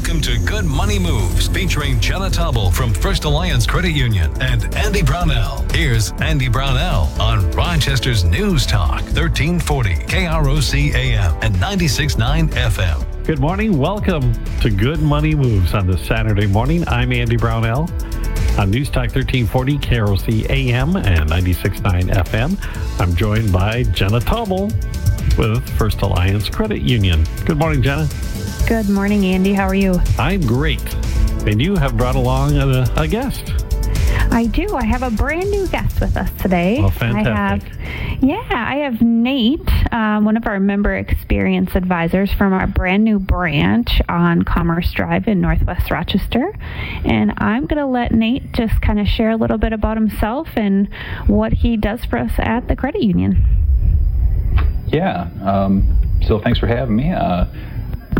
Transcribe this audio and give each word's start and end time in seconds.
Welcome 0.00 0.22
to 0.22 0.38
Good 0.38 0.64
Money 0.64 0.98
Moves 0.98 1.46
featuring 1.48 2.00
Jenna 2.00 2.30
Taubel 2.30 2.72
from 2.72 2.94
First 2.94 3.24
Alliance 3.24 3.66
Credit 3.66 3.90
Union 3.90 4.32
and 4.40 4.74
Andy 4.74 5.02
Brownell. 5.02 5.62
Here's 5.74 6.10
Andy 6.12 6.48
Brownell 6.48 7.02
on 7.20 7.50
Rochester's 7.50 8.24
News 8.24 8.64
Talk 8.64 9.02
1340 9.02 9.96
KROC 9.96 10.94
AM 10.94 11.36
and 11.42 11.54
96.9 11.56 12.48
FM. 12.48 13.26
Good 13.26 13.40
morning. 13.40 13.76
Welcome 13.76 14.32
to 14.62 14.70
Good 14.70 15.02
Money 15.02 15.34
Moves 15.34 15.74
on 15.74 15.86
this 15.86 16.02
Saturday 16.06 16.46
morning. 16.46 16.88
I'm 16.88 17.12
Andy 17.12 17.36
Brownell 17.36 17.90
on 18.58 18.70
News 18.70 18.88
Talk 18.88 19.14
1340 19.14 19.76
KROC 19.76 20.48
AM 20.48 20.96
and 20.96 21.28
96.9 21.28 22.10
FM. 22.10 22.98
I'm 23.00 23.14
joined 23.14 23.52
by 23.52 23.82
Jenna 23.82 24.20
Taubel 24.20 24.72
with 25.36 25.68
First 25.76 26.00
Alliance 26.00 26.48
Credit 26.48 26.80
Union. 26.80 27.22
Good 27.44 27.58
morning, 27.58 27.82
Jenna. 27.82 28.08
Good 28.70 28.88
morning, 28.88 29.24
Andy. 29.24 29.52
How 29.52 29.66
are 29.66 29.74
you? 29.74 30.00
I'm 30.16 30.42
great. 30.42 30.94
And 31.44 31.60
you 31.60 31.74
have 31.74 31.96
brought 31.96 32.14
along 32.14 32.56
a, 32.56 32.86
a 32.96 33.08
guest. 33.08 33.52
I 34.30 34.46
do. 34.46 34.76
I 34.76 34.84
have 34.84 35.02
a 35.02 35.10
brand 35.10 35.50
new 35.50 35.66
guest 35.66 36.00
with 36.00 36.16
us 36.16 36.30
today. 36.40 36.78
Oh, 36.80 36.88
fantastic. 36.88 37.68
I 37.68 37.84
have, 37.84 38.22
yeah, 38.22 38.48
I 38.48 38.76
have 38.76 39.02
Nate, 39.02 39.92
um, 39.92 40.24
one 40.24 40.36
of 40.36 40.46
our 40.46 40.60
member 40.60 40.94
experience 40.94 41.74
advisors 41.74 42.32
from 42.32 42.52
our 42.52 42.68
brand 42.68 43.02
new 43.02 43.18
branch 43.18 44.00
on 44.08 44.44
Commerce 44.44 44.92
Drive 44.92 45.26
in 45.26 45.40
Northwest 45.40 45.90
Rochester. 45.90 46.56
And 47.04 47.34
I'm 47.38 47.66
going 47.66 47.80
to 47.80 47.86
let 47.86 48.12
Nate 48.12 48.52
just 48.52 48.80
kind 48.80 49.00
of 49.00 49.08
share 49.08 49.30
a 49.30 49.36
little 49.36 49.58
bit 49.58 49.72
about 49.72 49.96
himself 49.96 50.46
and 50.54 50.88
what 51.26 51.52
he 51.54 51.76
does 51.76 52.04
for 52.04 52.20
us 52.20 52.34
at 52.38 52.68
the 52.68 52.76
credit 52.76 53.02
union. 53.02 53.44
Yeah. 54.86 55.28
Um, 55.42 56.20
so 56.24 56.38
thanks 56.38 56.60
for 56.60 56.68
having 56.68 56.94
me. 56.94 57.10
Uh, 57.10 57.46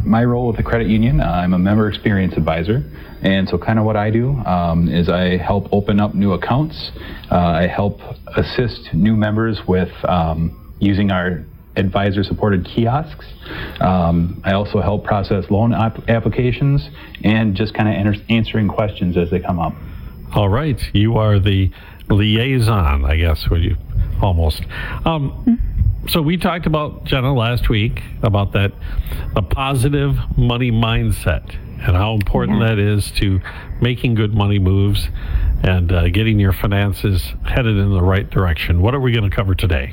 my 0.05 0.25
role 0.25 0.47
with 0.47 0.57
the 0.57 0.63
credit 0.63 0.89
union, 0.89 1.21
I'm 1.21 1.53
a 1.53 1.59
member 1.59 1.89
experience 1.89 2.35
advisor. 2.37 2.85
And 3.23 3.49
so, 3.49 3.59
kind 3.59 3.79
of 3.79 3.85
what 3.85 3.97
I 3.97 4.11
do 4.11 4.31
um, 4.31 4.89
is 4.89 5.09
I 5.09 5.37
help 5.37 5.69
open 5.73 6.01
up 6.01 6.15
new 6.15 6.33
accounts. 6.33 6.93
Uh, 7.31 7.37
I 7.37 7.67
help 7.67 8.01
assist 8.37 8.95
new 8.95 9.15
members 9.15 9.61
with 9.69 9.93
um, 10.05 10.75
using 10.81 11.11
our 11.11 11.45
advisor 11.77 12.25
supported 12.25 12.65
kiosks. 12.65 13.27
Um, 13.81 14.41
I 14.45 14.53
also 14.53 14.81
help 14.81 15.05
process 15.05 15.45
loan 15.51 15.73
ap- 15.75 16.09
applications 16.09 16.89
and 17.23 17.55
just 17.55 17.75
kind 17.75 17.89
of 17.89 17.95
enter- 17.95 18.25
answering 18.29 18.69
questions 18.69 19.17
as 19.17 19.31
they 19.31 19.41
come 19.41 19.59
up. 19.59 19.75
All 20.35 20.49
right. 20.49 20.81
You 20.93 21.17
are 21.17 21.39
the 21.39 21.71
liaison, 22.09 23.05
I 23.05 23.17
guess, 23.17 23.49
would 23.51 23.63
you 23.63 23.77
almost. 24.23 24.63
Um, 25.05 25.59
so 26.09 26.23
we 26.23 26.37
talked 26.37 26.67
about 26.67 27.05
Jenna 27.05 27.35
last 27.35 27.69
week 27.69 28.03
about 28.23 28.53
that 28.53 28.73
the 29.35 29.43
positive 29.43 30.17
money 30.37 30.71
mindset 30.71 31.55
and 31.87 31.97
how 31.97 32.15
important 32.15 32.61
Yeah. 32.61 32.69
that 32.69 32.79
is 32.79 33.11
to 33.13 33.41
making 33.81 34.15
good 34.15 34.35
money 34.35 34.59
moves 34.59 35.09
and 35.63 35.91
uh, 35.93 36.09
getting 36.09 36.39
your 36.41 36.53
finances 36.53 37.23
headed 37.45 37.77
in 37.77 37.91
the 37.91 38.03
right 38.03 38.29
direction. 38.29 38.81
What 38.81 38.95
are 38.95 39.01
we 39.01 39.13
going 39.13 39.29
to 39.29 39.35
cover 39.35 39.55
today? 39.55 39.93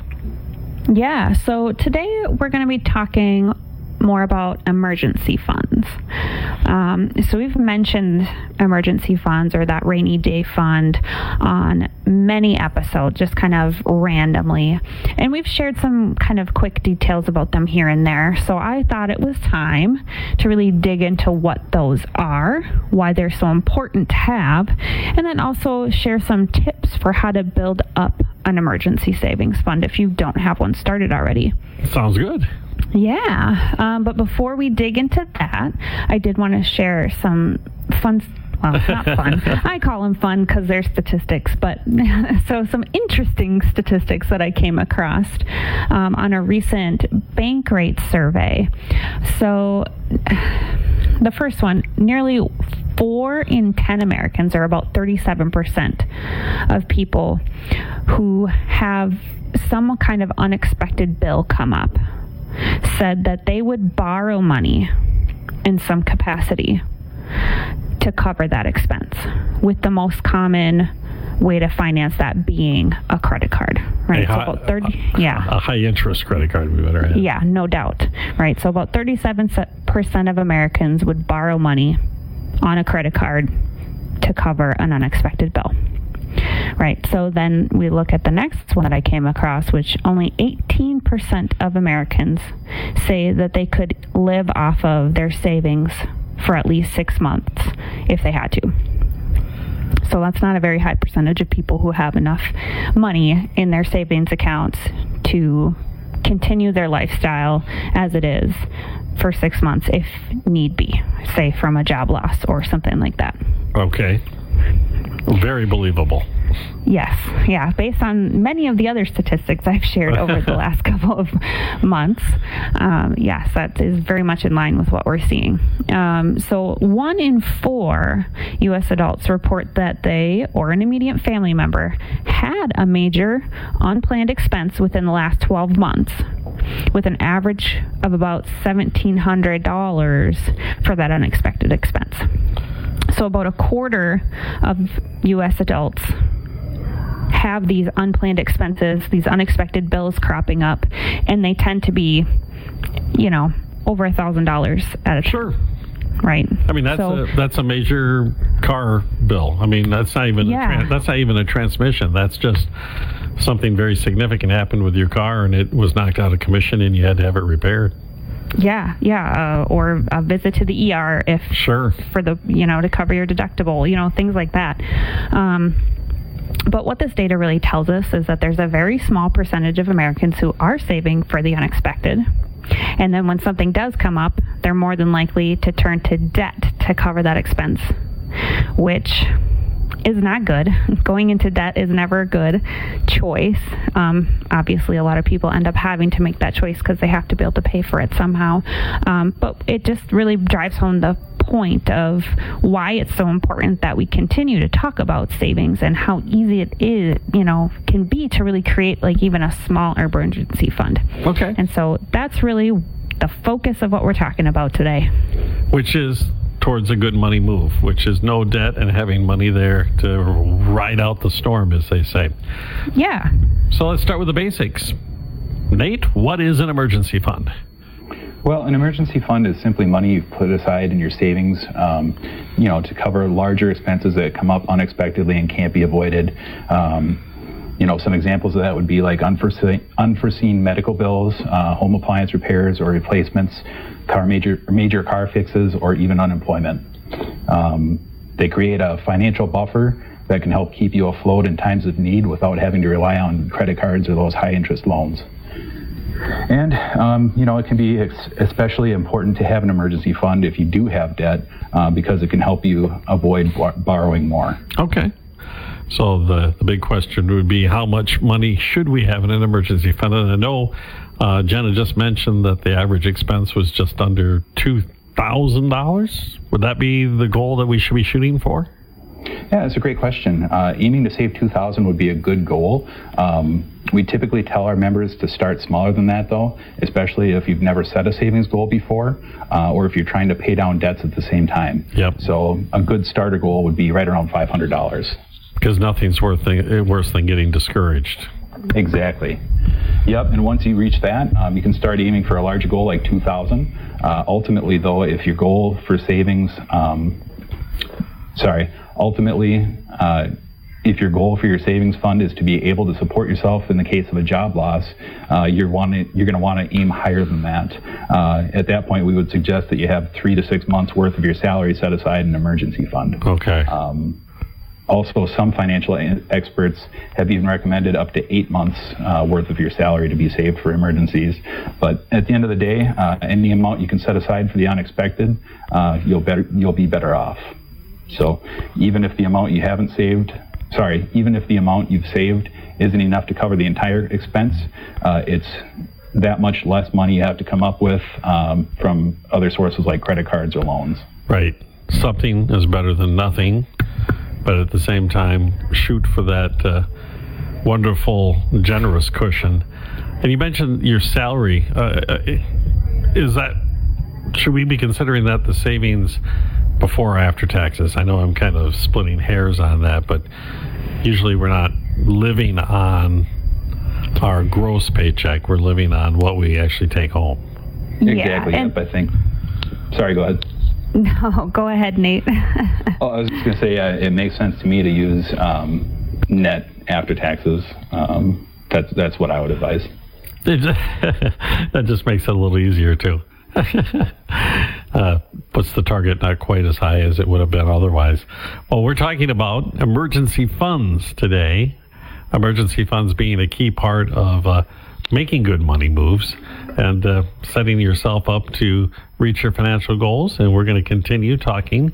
Yeah, 0.90 1.34
so 1.34 1.72
today 1.72 2.24
we're 2.28 2.48
going 2.48 2.62
to 2.62 2.66
be 2.68 2.78
talking 2.78 3.52
more 4.00 4.22
about 4.22 4.60
emergency 4.66 5.36
funds. 5.36 5.86
Um, 6.66 7.10
so 7.28 7.38
we've 7.38 7.56
mentioned 7.56 8.28
emergency 8.60 9.16
funds 9.16 9.54
or 9.54 9.64
that 9.66 9.84
rainy 9.84 10.18
day 10.18 10.42
fund 10.42 11.00
on 11.40 11.88
many 12.06 12.58
episodes, 12.58 13.18
just 13.18 13.36
kind 13.36 13.54
of 13.54 13.76
randomly. 13.84 14.80
And 15.16 15.32
we've 15.32 15.46
shared 15.46 15.78
some 15.78 16.14
kind 16.16 16.40
of 16.40 16.54
quick 16.54 16.82
details 16.82 17.28
about 17.28 17.52
them 17.52 17.66
here 17.66 17.88
and 17.88 18.06
there. 18.06 18.36
So 18.46 18.56
I 18.56 18.84
thought 18.84 19.10
it 19.10 19.20
was 19.20 19.38
time 19.38 20.04
to 20.38 20.48
really 20.48 20.70
dig 20.70 21.02
into 21.02 21.30
what 21.30 21.72
those 21.72 22.04
are, 22.14 22.62
why 22.90 23.12
they're 23.12 23.30
so 23.30 23.48
important 23.48 24.08
to 24.10 24.14
have, 24.14 24.68
and 24.78 25.26
then 25.26 25.40
also 25.40 25.90
share 25.90 26.20
some 26.20 26.48
tips 26.48 26.96
for 26.96 27.12
how 27.12 27.32
to 27.32 27.42
build 27.42 27.82
up 27.96 28.22
an 28.44 28.56
emergency 28.58 29.12
savings 29.12 29.60
fund 29.60 29.84
if 29.84 29.98
you 29.98 30.08
don't 30.08 30.38
have 30.38 30.58
one 30.60 30.74
started 30.74 31.12
already. 31.12 31.52
Sounds 31.92 32.16
good. 32.16 32.48
Yeah, 32.94 33.74
um, 33.78 34.04
but 34.04 34.16
before 34.16 34.56
we 34.56 34.70
dig 34.70 34.96
into 34.96 35.26
that, 35.38 35.72
I 36.08 36.18
did 36.18 36.38
want 36.38 36.54
to 36.54 36.62
share 36.62 37.10
some 37.20 37.58
fun. 38.00 38.22
Well, 38.62 38.72
not 38.88 39.04
fun. 39.16 39.40
I 39.64 39.78
call 39.78 40.02
them 40.02 40.14
fun 40.14 40.44
because 40.44 40.66
they're 40.66 40.82
statistics, 40.82 41.54
but 41.60 41.78
so 42.48 42.64
some 42.64 42.84
interesting 42.92 43.60
statistics 43.70 44.28
that 44.30 44.42
I 44.42 44.50
came 44.50 44.78
across 44.78 45.28
um, 45.90 46.14
on 46.16 46.32
a 46.32 46.42
recent 46.42 47.02
Bankrate 47.36 48.00
survey. 48.10 48.68
So, 49.38 49.84
the 51.20 51.32
first 51.36 51.62
one 51.62 51.82
nearly 51.96 52.40
four 52.96 53.42
in 53.42 53.74
10 53.74 54.02
Americans, 54.02 54.54
or 54.54 54.64
about 54.64 54.92
37% 54.92 56.74
of 56.74 56.88
people 56.88 57.36
who 58.08 58.46
have 58.46 59.14
some 59.70 59.96
kind 59.98 60.22
of 60.22 60.32
unexpected 60.36 61.20
bill 61.20 61.44
come 61.44 61.72
up, 61.72 61.96
said 62.98 63.24
that 63.24 63.46
they 63.46 63.62
would 63.62 63.94
borrow 63.96 64.40
money 64.40 64.90
in 65.64 65.78
some 65.78 66.02
capacity 66.02 66.82
to 68.00 68.12
cover 68.12 68.48
that 68.48 68.66
expense, 68.66 69.14
with 69.62 69.82
the 69.82 69.90
most 69.90 70.22
common 70.22 70.88
way 71.40 71.58
to 71.58 71.68
finance 71.68 72.14
that 72.18 72.44
being 72.46 72.92
a 73.10 73.18
credit 73.18 73.50
card, 73.50 73.80
right? 74.08 74.24
A 74.24 74.26
so 74.26 74.32
hi- 74.32 74.42
about 74.44 74.66
30, 74.66 75.04
yeah. 75.18 75.44
A 75.48 75.58
high 75.60 75.76
interest 75.78 76.24
credit 76.26 76.50
card 76.50 76.68
would 76.70 76.76
be 76.78 76.82
better. 76.82 77.06
Have. 77.06 77.16
Yeah, 77.16 77.40
no 77.44 77.66
doubt. 77.66 78.06
Right. 78.38 78.58
So 78.60 78.68
about 78.68 78.92
37% 78.92 80.30
of 80.30 80.38
Americans 80.38 81.04
would 81.04 81.26
borrow 81.26 81.58
money 81.58 81.96
on 82.62 82.78
a 82.78 82.84
credit 82.84 83.14
card 83.14 83.50
to 84.22 84.32
cover 84.32 84.70
an 84.80 84.92
unexpected 84.92 85.52
bill. 85.52 85.72
Right. 86.78 87.04
So 87.10 87.30
then 87.30 87.68
we 87.72 87.90
look 87.90 88.12
at 88.12 88.24
the 88.24 88.30
next 88.30 88.76
one 88.76 88.84
that 88.84 88.92
I 88.92 89.00
came 89.00 89.26
across, 89.26 89.72
which 89.72 89.96
only 90.04 90.30
18% 90.32 91.52
of 91.60 91.76
Americans 91.76 92.40
say 93.06 93.32
that 93.32 93.52
they 93.54 93.66
could 93.66 93.96
live 94.14 94.50
off 94.54 94.84
of 94.84 95.14
their 95.14 95.30
savings 95.30 95.92
for 96.44 96.56
at 96.56 96.66
least 96.66 96.94
six 96.94 97.20
months 97.20 97.62
if 98.08 98.22
they 98.22 98.32
had 98.32 98.52
to. 98.52 98.72
So 100.10 100.20
that's 100.20 100.40
not 100.40 100.56
a 100.56 100.60
very 100.60 100.78
high 100.78 100.94
percentage 100.94 101.40
of 101.40 101.50
people 101.50 101.78
who 101.78 101.92
have 101.92 102.14
enough 102.14 102.42
money 102.94 103.50
in 103.56 103.70
their 103.70 103.84
savings 103.84 104.32
accounts 104.32 104.78
to 105.24 105.74
continue 106.24 106.72
their 106.72 106.88
lifestyle 106.88 107.64
as 107.94 108.14
it 108.14 108.24
is 108.24 108.54
for 109.20 109.32
six 109.32 109.62
months 109.62 109.88
if 109.92 110.06
need 110.46 110.76
be, 110.76 111.02
say 111.34 111.50
from 111.50 111.76
a 111.76 111.84
job 111.84 112.10
loss 112.10 112.44
or 112.46 112.62
something 112.62 112.98
like 113.00 113.16
that. 113.16 113.36
Okay. 113.74 114.20
Very 115.40 115.66
believable. 115.66 116.22
Yes, 116.86 117.18
yeah, 117.46 117.70
based 117.72 118.00
on 118.02 118.42
many 118.42 118.68
of 118.68 118.78
the 118.78 118.88
other 118.88 119.04
statistics 119.04 119.66
I've 119.66 119.84
shared 119.84 120.16
over 120.16 120.40
the 120.40 120.52
last 120.54 120.82
couple 120.84 121.12
of 121.12 121.28
months, 121.82 122.22
um, 122.76 123.14
yes, 123.18 123.50
that 123.54 123.78
is 123.80 123.98
very 123.98 124.22
much 124.22 124.46
in 124.46 124.54
line 124.54 124.78
with 124.78 124.90
what 124.90 125.04
we're 125.04 125.18
seeing. 125.18 125.60
Um, 125.90 126.38
so, 126.38 126.76
one 126.80 127.20
in 127.20 127.42
four 127.42 128.26
U.S. 128.60 128.90
adults 128.90 129.28
report 129.28 129.74
that 129.74 130.02
they 130.02 130.46
or 130.54 130.70
an 130.70 130.80
immediate 130.80 131.20
family 131.20 131.52
member 131.52 131.90
had 132.24 132.72
a 132.76 132.86
major 132.86 133.44
unplanned 133.80 134.30
expense 134.30 134.80
within 134.80 135.04
the 135.04 135.12
last 135.12 135.42
12 135.42 135.76
months, 135.76 136.12
with 136.94 137.04
an 137.04 137.18
average 137.20 137.82
of 138.02 138.14
about 138.14 138.46
$1,700 138.64 140.86
for 140.86 140.96
that 140.96 141.10
unexpected 141.10 141.70
expense. 141.70 142.14
So, 143.16 143.26
about 143.26 143.46
a 143.46 143.52
quarter 143.52 144.22
of 144.62 144.78
U.S. 145.24 145.60
adults 145.60 146.02
have 147.32 147.66
these 147.66 147.88
unplanned 147.96 148.38
expenses, 148.38 149.02
these 149.10 149.26
unexpected 149.26 149.90
bills 149.90 150.18
cropping 150.18 150.62
up, 150.62 150.86
and 151.26 151.44
they 151.44 151.54
tend 151.54 151.84
to 151.84 151.92
be, 151.92 152.24
you 153.16 153.30
know, 153.30 153.52
over 153.86 154.04
a 154.04 154.12
thousand 154.12 154.44
dollars 154.44 154.84
at 155.06 155.18
a 155.18 155.22
time. 155.22 155.30
Sure. 155.30 155.54
Right. 156.22 156.48
I 156.68 156.72
mean 156.72 156.82
that's 156.84 156.98
So- 156.98 157.24
a 157.24 157.36
that's 157.36 157.58
a 157.58 157.62
major 157.62 158.34
car 158.60 159.04
bill. 159.26 159.56
I 159.60 159.66
mean 159.66 159.88
that's 159.88 160.14
not 160.16 160.26
even 160.26 160.48
Yeah. 160.48 160.82
tran- 160.82 160.88
that's 160.88 161.06
not 161.06 161.16
even 161.18 161.36
a 161.36 161.44
transmission. 161.44 162.12
That's 162.12 162.36
just 162.36 162.66
something 163.38 163.76
very 163.76 163.94
significant 163.94 164.50
happened 164.50 164.82
with 164.82 164.96
your 164.96 165.08
car 165.08 165.44
and 165.44 165.54
it 165.54 165.72
was 165.72 165.94
knocked 165.94 166.18
out 166.18 166.32
of 166.32 166.40
commission 166.40 166.80
and 166.80 166.96
you 166.96 167.04
had 167.06 167.18
to 167.18 167.22
have 167.22 167.36
it 167.36 167.44
repaired. 167.44 167.94
Yeah, 168.56 168.96
yeah, 169.00 169.62
uh, 169.62 169.72
or 169.72 170.04
a 170.10 170.22
visit 170.22 170.54
to 170.54 170.64
the 170.64 170.92
ER 170.92 171.22
if 171.26 171.42
Sure. 171.52 171.92
for 172.12 172.22
the 172.22 172.38
you 172.46 172.66
know 172.66 172.80
to 172.80 172.88
cover 172.88 173.12
your 173.12 173.26
deductible, 173.26 173.88
you 173.88 173.96
know 173.96 174.10
things 174.10 174.34
like 174.34 174.52
that. 174.52 174.80
Um, 175.32 175.76
but 176.70 176.84
what 176.84 176.98
this 176.98 177.12
data 177.14 177.36
really 177.36 177.60
tells 177.60 177.88
us 177.88 178.12
is 178.12 178.26
that 178.26 178.40
there's 178.40 178.58
a 178.58 178.66
very 178.66 178.98
small 178.98 179.30
percentage 179.30 179.78
of 179.78 179.88
Americans 179.88 180.38
who 180.38 180.54
are 180.58 180.78
saving 180.78 181.24
for 181.24 181.42
the 181.42 181.54
unexpected. 181.54 182.18
And 182.98 183.14
then 183.14 183.26
when 183.26 183.38
something 183.38 183.72
does 183.72 183.96
come 183.96 184.18
up, 184.18 184.40
they're 184.62 184.74
more 184.74 184.96
than 184.96 185.12
likely 185.12 185.56
to 185.56 185.72
turn 185.72 186.00
to 186.00 186.16
debt 186.16 186.72
to 186.80 186.94
cover 186.94 187.22
that 187.22 187.36
expense, 187.36 187.80
which 188.76 189.24
is 190.06 190.16
not 190.16 190.44
good. 190.44 190.68
Going 191.04 191.30
into 191.30 191.50
debt 191.50 191.76
is 191.76 191.90
never 191.90 192.20
a 192.20 192.26
good 192.26 192.62
choice. 193.06 193.60
Um, 193.94 194.46
obviously, 194.50 194.96
a 194.96 195.04
lot 195.04 195.18
of 195.18 195.24
people 195.24 195.50
end 195.50 195.66
up 195.66 195.74
having 195.74 196.10
to 196.10 196.22
make 196.22 196.38
that 196.40 196.54
choice 196.54 196.78
because 196.78 196.98
they 197.00 197.08
have 197.08 197.28
to 197.28 197.36
be 197.36 197.44
able 197.44 197.52
to 197.52 197.62
pay 197.62 197.82
for 197.82 198.00
it 198.00 198.12
somehow. 198.14 198.62
Um, 199.06 199.34
but 199.38 199.62
it 199.66 199.84
just 199.84 200.12
really 200.12 200.36
drives 200.36 200.76
home 200.76 201.00
the 201.00 201.16
point 201.38 201.88
of 201.90 202.24
why 202.60 202.92
it's 202.92 203.14
so 203.16 203.28
important 203.28 203.80
that 203.80 203.96
we 203.96 204.06
continue 204.06 204.60
to 204.60 204.68
talk 204.68 204.98
about 204.98 205.30
savings 205.38 205.82
and 205.82 205.96
how 205.96 206.22
easy 206.26 206.60
it 206.60 206.74
is, 206.78 207.16
you 207.32 207.44
know, 207.44 207.70
can 207.86 208.04
be 208.04 208.28
to 208.28 208.44
really 208.44 208.62
create 208.62 209.02
like 209.02 209.22
even 209.22 209.42
a 209.42 209.52
small 209.66 209.94
emergency 209.94 210.70
fund. 210.70 211.00
Okay. 211.26 211.54
And 211.56 211.70
so 211.70 211.98
that's 212.12 212.42
really 212.42 212.70
the 212.70 213.28
focus 213.44 213.82
of 213.82 213.90
what 213.90 214.04
we're 214.04 214.14
talking 214.14 214.46
about 214.46 214.74
today. 214.74 215.06
Which 215.70 215.96
is 215.96 216.24
towards 216.60 216.90
a 216.90 216.96
good 216.96 217.14
money 217.14 217.40
move, 217.40 217.72
which 217.82 218.06
is 218.06 218.22
no 218.22 218.44
debt 218.44 218.76
and 218.76 218.90
having 218.90 219.24
money 219.24 219.50
there 219.50 219.90
to 219.98 220.18
ride 220.18 221.00
out 221.00 221.20
the 221.20 221.30
storm, 221.30 221.72
as 221.72 221.88
they 221.88 222.02
say. 222.02 222.30
Yeah. 222.94 223.30
So 223.70 223.88
let's 223.88 224.02
start 224.02 224.18
with 224.18 224.28
the 224.28 224.34
basics. 224.34 224.92
Nate, 225.70 226.04
what 226.14 226.40
is 226.40 226.60
an 226.60 226.68
emergency 226.68 227.18
fund? 227.18 227.50
Well, 228.44 228.62
an 228.62 228.74
emergency 228.74 229.20
fund 229.20 229.46
is 229.46 229.60
simply 229.60 229.84
money 229.84 230.14
you've 230.14 230.30
put 230.30 230.48
aside 230.50 230.90
in 230.90 230.98
your 230.98 231.10
savings, 231.10 231.64
um, 231.74 232.16
you 232.56 232.68
know, 232.68 232.80
to 232.80 232.94
cover 232.94 233.28
larger 233.28 233.70
expenses 233.70 234.14
that 234.14 234.34
come 234.34 234.50
up 234.50 234.66
unexpectedly 234.68 235.36
and 235.36 235.50
can't 235.50 235.74
be 235.74 235.82
avoided. 235.82 236.36
Um, 236.70 237.22
you 237.78 237.86
know, 237.86 237.98
some 237.98 238.12
examples 238.12 238.56
of 238.56 238.62
that 238.62 238.74
would 238.74 238.86
be 238.86 239.00
like 239.00 239.22
unforeseen, 239.22 239.86
unforeseen 239.98 240.62
medical 240.62 240.94
bills, 240.94 241.34
uh, 241.48 241.74
home 241.74 241.94
appliance 241.94 242.34
repairs 242.34 242.80
or 242.80 242.90
replacements, 242.90 243.60
car 244.08 244.26
major 244.26 244.60
major 244.68 245.02
car 245.02 245.28
fixes, 245.28 245.74
or 245.80 245.94
even 245.94 246.18
unemployment. 246.18 246.82
Um, 247.48 248.00
they 248.36 248.48
create 248.48 248.80
a 248.80 249.00
financial 249.04 249.46
buffer 249.46 250.04
that 250.28 250.42
can 250.42 250.50
help 250.50 250.72
keep 250.72 250.94
you 250.94 251.08
afloat 251.08 251.46
in 251.46 251.56
times 251.56 251.86
of 251.86 251.98
need 251.98 252.26
without 252.26 252.58
having 252.58 252.82
to 252.82 252.88
rely 252.88 253.16
on 253.16 253.48
credit 253.48 253.78
cards 253.78 254.08
or 254.08 254.14
those 254.14 254.34
high 254.34 254.52
interest 254.52 254.86
loans. 254.86 255.22
And, 256.50 256.74
um, 256.74 257.32
you 257.36 257.46
know, 257.46 257.58
it 257.58 257.66
can 257.66 257.76
be 257.76 257.98
especially 257.98 258.92
important 258.92 259.36
to 259.38 259.44
have 259.44 259.62
an 259.62 259.70
emergency 259.70 260.12
fund 260.12 260.44
if 260.44 260.58
you 260.58 260.64
do 260.64 260.86
have 260.86 261.16
debt 261.16 261.42
uh, 261.72 261.90
because 261.90 262.22
it 262.22 262.30
can 262.30 262.40
help 262.40 262.64
you 262.64 262.92
avoid 263.06 263.54
borrowing 263.76 264.28
more. 264.28 264.58
Okay. 264.78 265.12
So 265.90 266.24
the, 266.24 266.54
the 266.58 266.64
big 266.64 266.80
question 266.80 267.32
would 267.34 267.48
be 267.48 267.66
how 267.66 267.86
much 267.86 268.20
money 268.20 268.56
should 268.56 268.88
we 268.88 269.04
have 269.04 269.24
in 269.24 269.30
an 269.30 269.42
emergency 269.42 269.92
fund? 269.92 270.14
And 270.14 270.30
I 270.32 270.36
know 270.36 270.74
uh, 271.20 271.42
Jenna 271.42 271.74
just 271.74 271.96
mentioned 271.96 272.44
that 272.44 272.62
the 272.62 272.74
average 272.74 273.06
expense 273.06 273.54
was 273.54 273.70
just 273.70 274.00
under 274.00 274.40
$2,000. 274.56 276.50
Would 276.50 276.60
that 276.60 276.78
be 276.78 277.06
the 277.06 277.28
goal 277.28 277.56
that 277.56 277.66
we 277.66 277.78
should 277.78 277.94
be 277.94 278.04
shooting 278.04 278.38
for? 278.38 278.68
Yeah, 279.24 279.62
that's 279.62 279.76
a 279.76 279.80
great 279.80 279.98
question. 279.98 280.44
Uh, 280.44 280.74
aiming 280.76 281.04
to 281.04 281.10
save 281.10 281.34
2000 281.34 281.86
would 281.86 281.96
be 281.96 282.10
a 282.10 282.14
good 282.14 282.44
goal. 282.44 282.88
Um, 283.16 283.64
we 283.92 284.04
typically 284.04 284.42
tell 284.42 284.64
our 284.64 284.76
members 284.76 285.16
to 285.16 285.28
start 285.28 285.60
smaller 285.60 285.92
than 285.92 286.06
that, 286.06 286.28
though, 286.28 286.58
especially 286.82 287.32
if 287.32 287.48
you've 287.48 287.62
never 287.62 287.82
set 287.82 288.06
a 288.06 288.12
savings 288.12 288.46
goal 288.46 288.66
before 288.66 289.18
uh, 289.50 289.72
or 289.72 289.86
if 289.86 289.96
you're 289.96 290.04
trying 290.04 290.28
to 290.28 290.34
pay 290.34 290.54
down 290.54 290.78
debts 290.78 291.00
at 291.02 291.14
the 291.14 291.22
same 291.22 291.46
time. 291.46 291.86
Yep. 291.94 292.20
So 292.20 292.60
a 292.72 292.82
good 292.82 293.06
starter 293.06 293.38
goal 293.38 293.64
would 293.64 293.76
be 293.76 293.90
right 293.90 294.06
around 294.06 294.30
$500. 294.30 295.16
Because 295.58 295.78
nothing's 295.78 296.22
worth 296.22 296.44
th- 296.44 296.86
worse 296.86 297.10
than 297.12 297.26
getting 297.26 297.50
discouraged. 297.50 298.28
Exactly. 298.74 299.40
Yep. 300.06 300.26
And 300.32 300.44
once 300.44 300.64
you 300.64 300.76
reach 300.76 301.00
that, 301.02 301.34
um, 301.36 301.56
you 301.56 301.62
can 301.62 301.72
start 301.72 302.00
aiming 302.00 302.24
for 302.24 302.36
a 302.36 302.42
larger 302.42 302.68
goal 302.68 302.86
like 302.86 303.04
2,000. 303.04 303.76
Uh, 304.02 304.24
ultimately, 304.26 304.78
though, 304.78 305.02
if 305.02 305.26
your 305.26 305.34
goal 305.34 305.78
for 305.86 305.98
savings, 305.98 306.50
um, 306.70 307.20
sorry, 308.36 308.70
ultimately, 308.96 309.66
uh, 310.00 310.28
if 310.84 311.00
your 311.00 311.10
goal 311.10 311.36
for 311.36 311.46
your 311.46 311.58
savings 311.58 311.96
fund 311.96 312.22
is 312.22 312.32
to 312.34 312.42
be 312.42 312.64
able 312.64 312.86
to 312.86 312.98
support 312.98 313.28
yourself 313.28 313.68
in 313.68 313.76
the 313.76 313.84
case 313.84 314.08
of 314.10 314.16
a 314.16 314.22
job 314.22 314.56
loss, 314.56 314.84
uh, 315.30 315.44
you're 315.44 315.68
wanting, 315.68 316.08
you're 316.14 316.24
going 316.24 316.34
to 316.34 316.40
want 316.40 316.58
to 316.58 316.76
aim 316.76 316.88
higher 316.88 317.24
than 317.24 317.42
that. 317.42 317.76
Uh, 318.10 318.48
at 318.54 318.66
that 318.68 318.86
point, 318.86 319.04
we 319.04 319.14
would 319.14 319.30
suggest 319.30 319.68
that 319.68 319.78
you 319.78 319.88
have 319.88 320.10
three 320.12 320.34
to 320.34 320.42
six 320.42 320.66
months 320.68 320.94
worth 320.94 321.18
of 321.18 321.24
your 321.24 321.34
salary 321.34 321.74
set 321.74 321.92
aside 321.92 322.20
in 322.20 322.28
an 322.28 322.34
emergency 322.34 322.86
fund. 322.86 323.22
Okay. 323.24 323.64
Um, 323.66 324.20
also, 324.88 325.26
some 325.36 325.52
financial 325.52 325.96
experts 326.30 326.80
have 327.16 327.30
even 327.30 327.46
recommended 327.46 327.94
up 327.94 328.14
to 328.14 328.34
eight 328.34 328.50
months 328.50 328.78
uh, 328.98 329.26
worth 329.28 329.50
of 329.50 329.58
your 329.58 329.70
salary 329.70 330.08
to 330.08 330.14
be 330.14 330.30
saved 330.30 330.60
for 330.60 330.72
emergencies. 330.72 331.36
But 331.78 332.06
at 332.10 332.26
the 332.26 332.32
end 332.32 332.44
of 332.44 332.50
the 332.50 332.56
day, 332.56 332.86
uh, 332.86 333.18
any 333.20 333.52
amount 333.52 333.80
you 333.80 333.88
can 333.88 333.98
set 333.98 334.16
aside 334.16 334.50
for 334.50 334.56
the 334.56 334.66
unexpected, 334.66 335.36
uh, 335.70 336.00
you'll 336.06 336.20
better 336.20 336.46
you'll 336.52 336.72
be 336.72 336.86
better 336.86 337.14
off. 337.14 337.38
So 338.08 338.42
even 338.76 339.04
if 339.04 339.16
the 339.18 339.24
amount 339.24 339.52
you 339.52 339.60
haven't 339.60 339.90
saved, 339.90 340.32
sorry, 340.72 341.08
even 341.12 341.34
if 341.34 341.46
the 341.48 341.58
amount 341.58 341.90
you've 341.90 342.06
saved 342.06 342.48
isn't 342.80 343.00
enough 343.00 343.26
to 343.26 343.34
cover 343.34 343.56
the 343.56 343.66
entire 343.66 344.06
expense, 344.06 344.54
uh, 345.02 345.22
it's 345.26 345.48
that 346.14 346.40
much 346.40 346.64
less 346.64 346.92
money 346.94 347.16
you 347.16 347.22
have 347.22 347.36
to 347.38 347.44
come 347.44 347.62
up 347.62 347.82
with 347.82 348.02
um, 348.24 348.66
from 348.80 349.18
other 349.30 349.50
sources 349.50 349.84
like 349.84 350.00
credit 350.00 350.26
cards 350.26 350.56
or 350.56 350.62
loans. 350.62 350.98
Right. 351.28 351.54
Something 351.90 352.50
is 352.50 352.66
better 352.66 352.94
than 352.94 353.16
nothing, 353.16 353.66
but 354.48 354.56
at 354.56 354.70
the 354.70 354.80
same 354.80 355.10
time, 355.10 355.52
shoot 355.74 356.06
for 356.06 356.22
that 356.22 356.64
uh, 356.64 356.82
wonderful, 357.66 358.40
generous 358.62 359.10
cushion. 359.10 359.62
And 360.22 360.32
you 360.32 360.38
mentioned 360.38 360.86
your 360.86 361.00
salary. 361.00 361.66
Uh, 361.76 362.00
uh, 362.08 362.18
is 363.14 363.34
that 363.34 363.52
should 364.34 364.54
we 364.54 364.64
be 364.64 364.78
considering 364.78 365.26
that 365.26 365.44
the 365.44 365.52
savings 365.52 366.18
before 366.78 367.16
or 367.16 367.18
after 367.18 367.44
taxes? 367.44 367.94
I 367.94 368.04
know 368.04 368.20
I'm 368.20 368.34
kind 368.34 368.56
of 368.56 368.74
splitting 368.74 369.18
hairs 369.18 369.60
on 369.60 369.82
that, 369.82 370.06
but 370.06 370.22
usually 371.02 371.36
we're 371.36 371.48
not 371.48 371.72
living 371.98 372.58
on 372.58 373.26
our 374.22 374.44
gross 374.44 374.88
paycheck. 374.88 375.50
We're 375.50 375.58
living 375.58 375.92
on 375.92 376.18
what 376.18 376.38
we 376.38 376.58
actually 376.58 376.88
take 376.88 377.10
home. 377.10 377.38
Exactly. 378.00 378.54
Yeah. 378.54 378.64
Yep. 378.64 378.78
I 378.78 378.84
think. 378.86 379.10
Sorry. 379.92 380.14
Go 380.14 380.22
ahead. 380.22 380.46
No, 381.22 381.50
go 381.52 381.68
ahead, 381.68 381.96
Nate. 381.98 382.24
Oh, 383.00 383.10
I 383.10 383.20
was 383.20 383.30
just 383.30 383.44
going 383.44 383.56
to 383.56 383.60
say, 383.60 383.78
uh, 383.78 383.94
it 383.96 384.10
makes 384.10 384.36
sense 384.36 384.58
to 384.60 384.66
me 384.66 384.82
to 384.82 384.90
use 384.90 385.24
um, 385.38 386.20
net 386.28 386.68
after 386.88 387.14
taxes. 387.14 387.64
Um, 387.92 388.48
that's 388.72 388.92
that's 388.94 389.20
what 389.20 389.30
I 389.30 389.40
would 389.40 389.52
advise. 389.52 389.86
That 390.44 391.84
just 391.86 392.04
makes 392.06 392.24
it 392.24 392.30
a 392.30 392.32
little 392.32 392.58
easier 392.58 392.96
too. 392.96 393.20
uh, 393.54 395.18
puts 395.52 395.72
the 395.74 395.82
target 395.82 396.20
not 396.20 396.40
quite 396.40 396.64
as 396.64 396.76
high 396.76 397.00
as 397.02 397.20
it 397.20 397.28
would 397.28 397.38
have 397.40 397.52
been 397.52 397.68
otherwise. 397.68 398.24
Well, 398.68 398.82
we're 398.82 398.94
talking 398.96 399.30
about 399.30 399.80
emergency 399.80 400.46
funds 400.46 401.14
today. 401.16 401.78
Emergency 402.32 402.84
funds 402.84 403.14
being 403.14 403.38
a 403.38 403.46
key 403.46 403.70
part 403.70 404.10
of 404.10 404.44
uh, 404.46 404.64
making 405.12 405.44
good 405.44 405.60
money 405.60 405.88
moves 405.88 406.34
and 406.78 407.04
uh, 407.04 407.22
setting 407.42 407.80
yourself 407.80 408.28
up 408.28 408.50
to 408.54 408.90
reach 409.18 409.42
your 409.42 409.52
financial 409.52 409.98
goals. 409.98 410.38
And 410.38 410.54
we're 410.54 410.64
going 410.64 410.82
to 410.82 410.88
continue 410.88 411.36
talking 411.36 411.92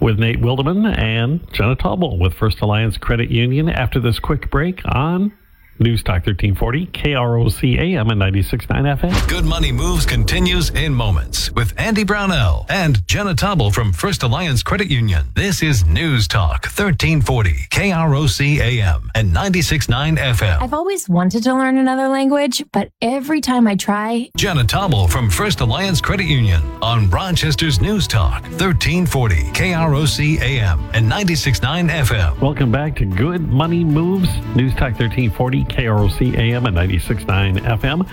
with 0.00 0.18
Nate 0.18 0.40
Wildeman 0.40 0.96
and 0.98 1.40
Jenna 1.52 1.76
Taubel 1.76 2.18
with 2.18 2.34
First 2.34 2.60
Alliance 2.60 2.96
Credit 2.96 3.30
Union 3.30 3.68
after 3.68 4.00
this 4.00 4.18
quick 4.18 4.50
break 4.50 4.80
on 4.86 5.32
News 5.78 6.02
Talk 6.02 6.26
1340, 6.26 6.86
KROC 6.88 7.78
AM 7.78 8.10
and 8.10 8.20
96.9 8.20 8.98
FM. 8.98 9.28
Good 9.28 9.44
Money 9.44 9.72
Moves 9.72 10.04
continues 10.06 10.68
in 10.70 10.94
moments 10.94 11.50
with 11.52 11.72
Andy 11.80 12.04
Brownell 12.04 12.66
and 12.68 13.04
Jenna 13.08 13.34
Taubel 13.34 13.72
from 13.72 13.92
First 13.92 14.22
Alliance 14.22 14.62
Credit 14.62 14.88
Union. 14.88 15.24
This 15.34 15.62
is 15.62 15.84
News 15.86 16.28
Talk 16.28 16.66
1340, 16.66 17.52
KROC 17.70 18.58
AM 18.60 19.10
and 19.14 19.34
96.9 19.34 20.18
FM. 20.18 20.62
I've 20.62 20.74
always 20.74 21.08
wanted 21.08 21.42
to 21.44 21.54
learn 21.54 21.78
another 21.78 22.06
language, 22.06 22.62
but 22.72 22.90
every 23.00 23.40
time 23.40 23.66
I 23.66 23.74
try, 23.74 24.28
Jenna 24.36 24.64
Taubel 24.64 25.10
from 25.10 25.30
First 25.30 25.60
Alliance 25.62 26.00
Credit 26.02 26.26
Union 26.26 26.62
on 26.82 27.08
Rochester's 27.10 27.80
News 27.80 28.06
Talk 28.06 28.42
1340, 28.42 29.36
KROC 29.52 30.40
AM 30.42 30.80
and 30.92 31.10
96.9 31.10 31.90
FM. 31.90 32.40
Welcome 32.40 32.70
back 32.70 32.94
to 32.96 33.06
Good 33.06 33.48
Money 33.48 33.82
Moves, 33.84 34.28
News 34.54 34.72
Talk 34.74 34.92
1340, 35.00 35.61
KROC 35.64 36.36
AM 36.36 36.66
and 36.66 36.76
96.9 36.76 37.58
FM. 37.60 38.06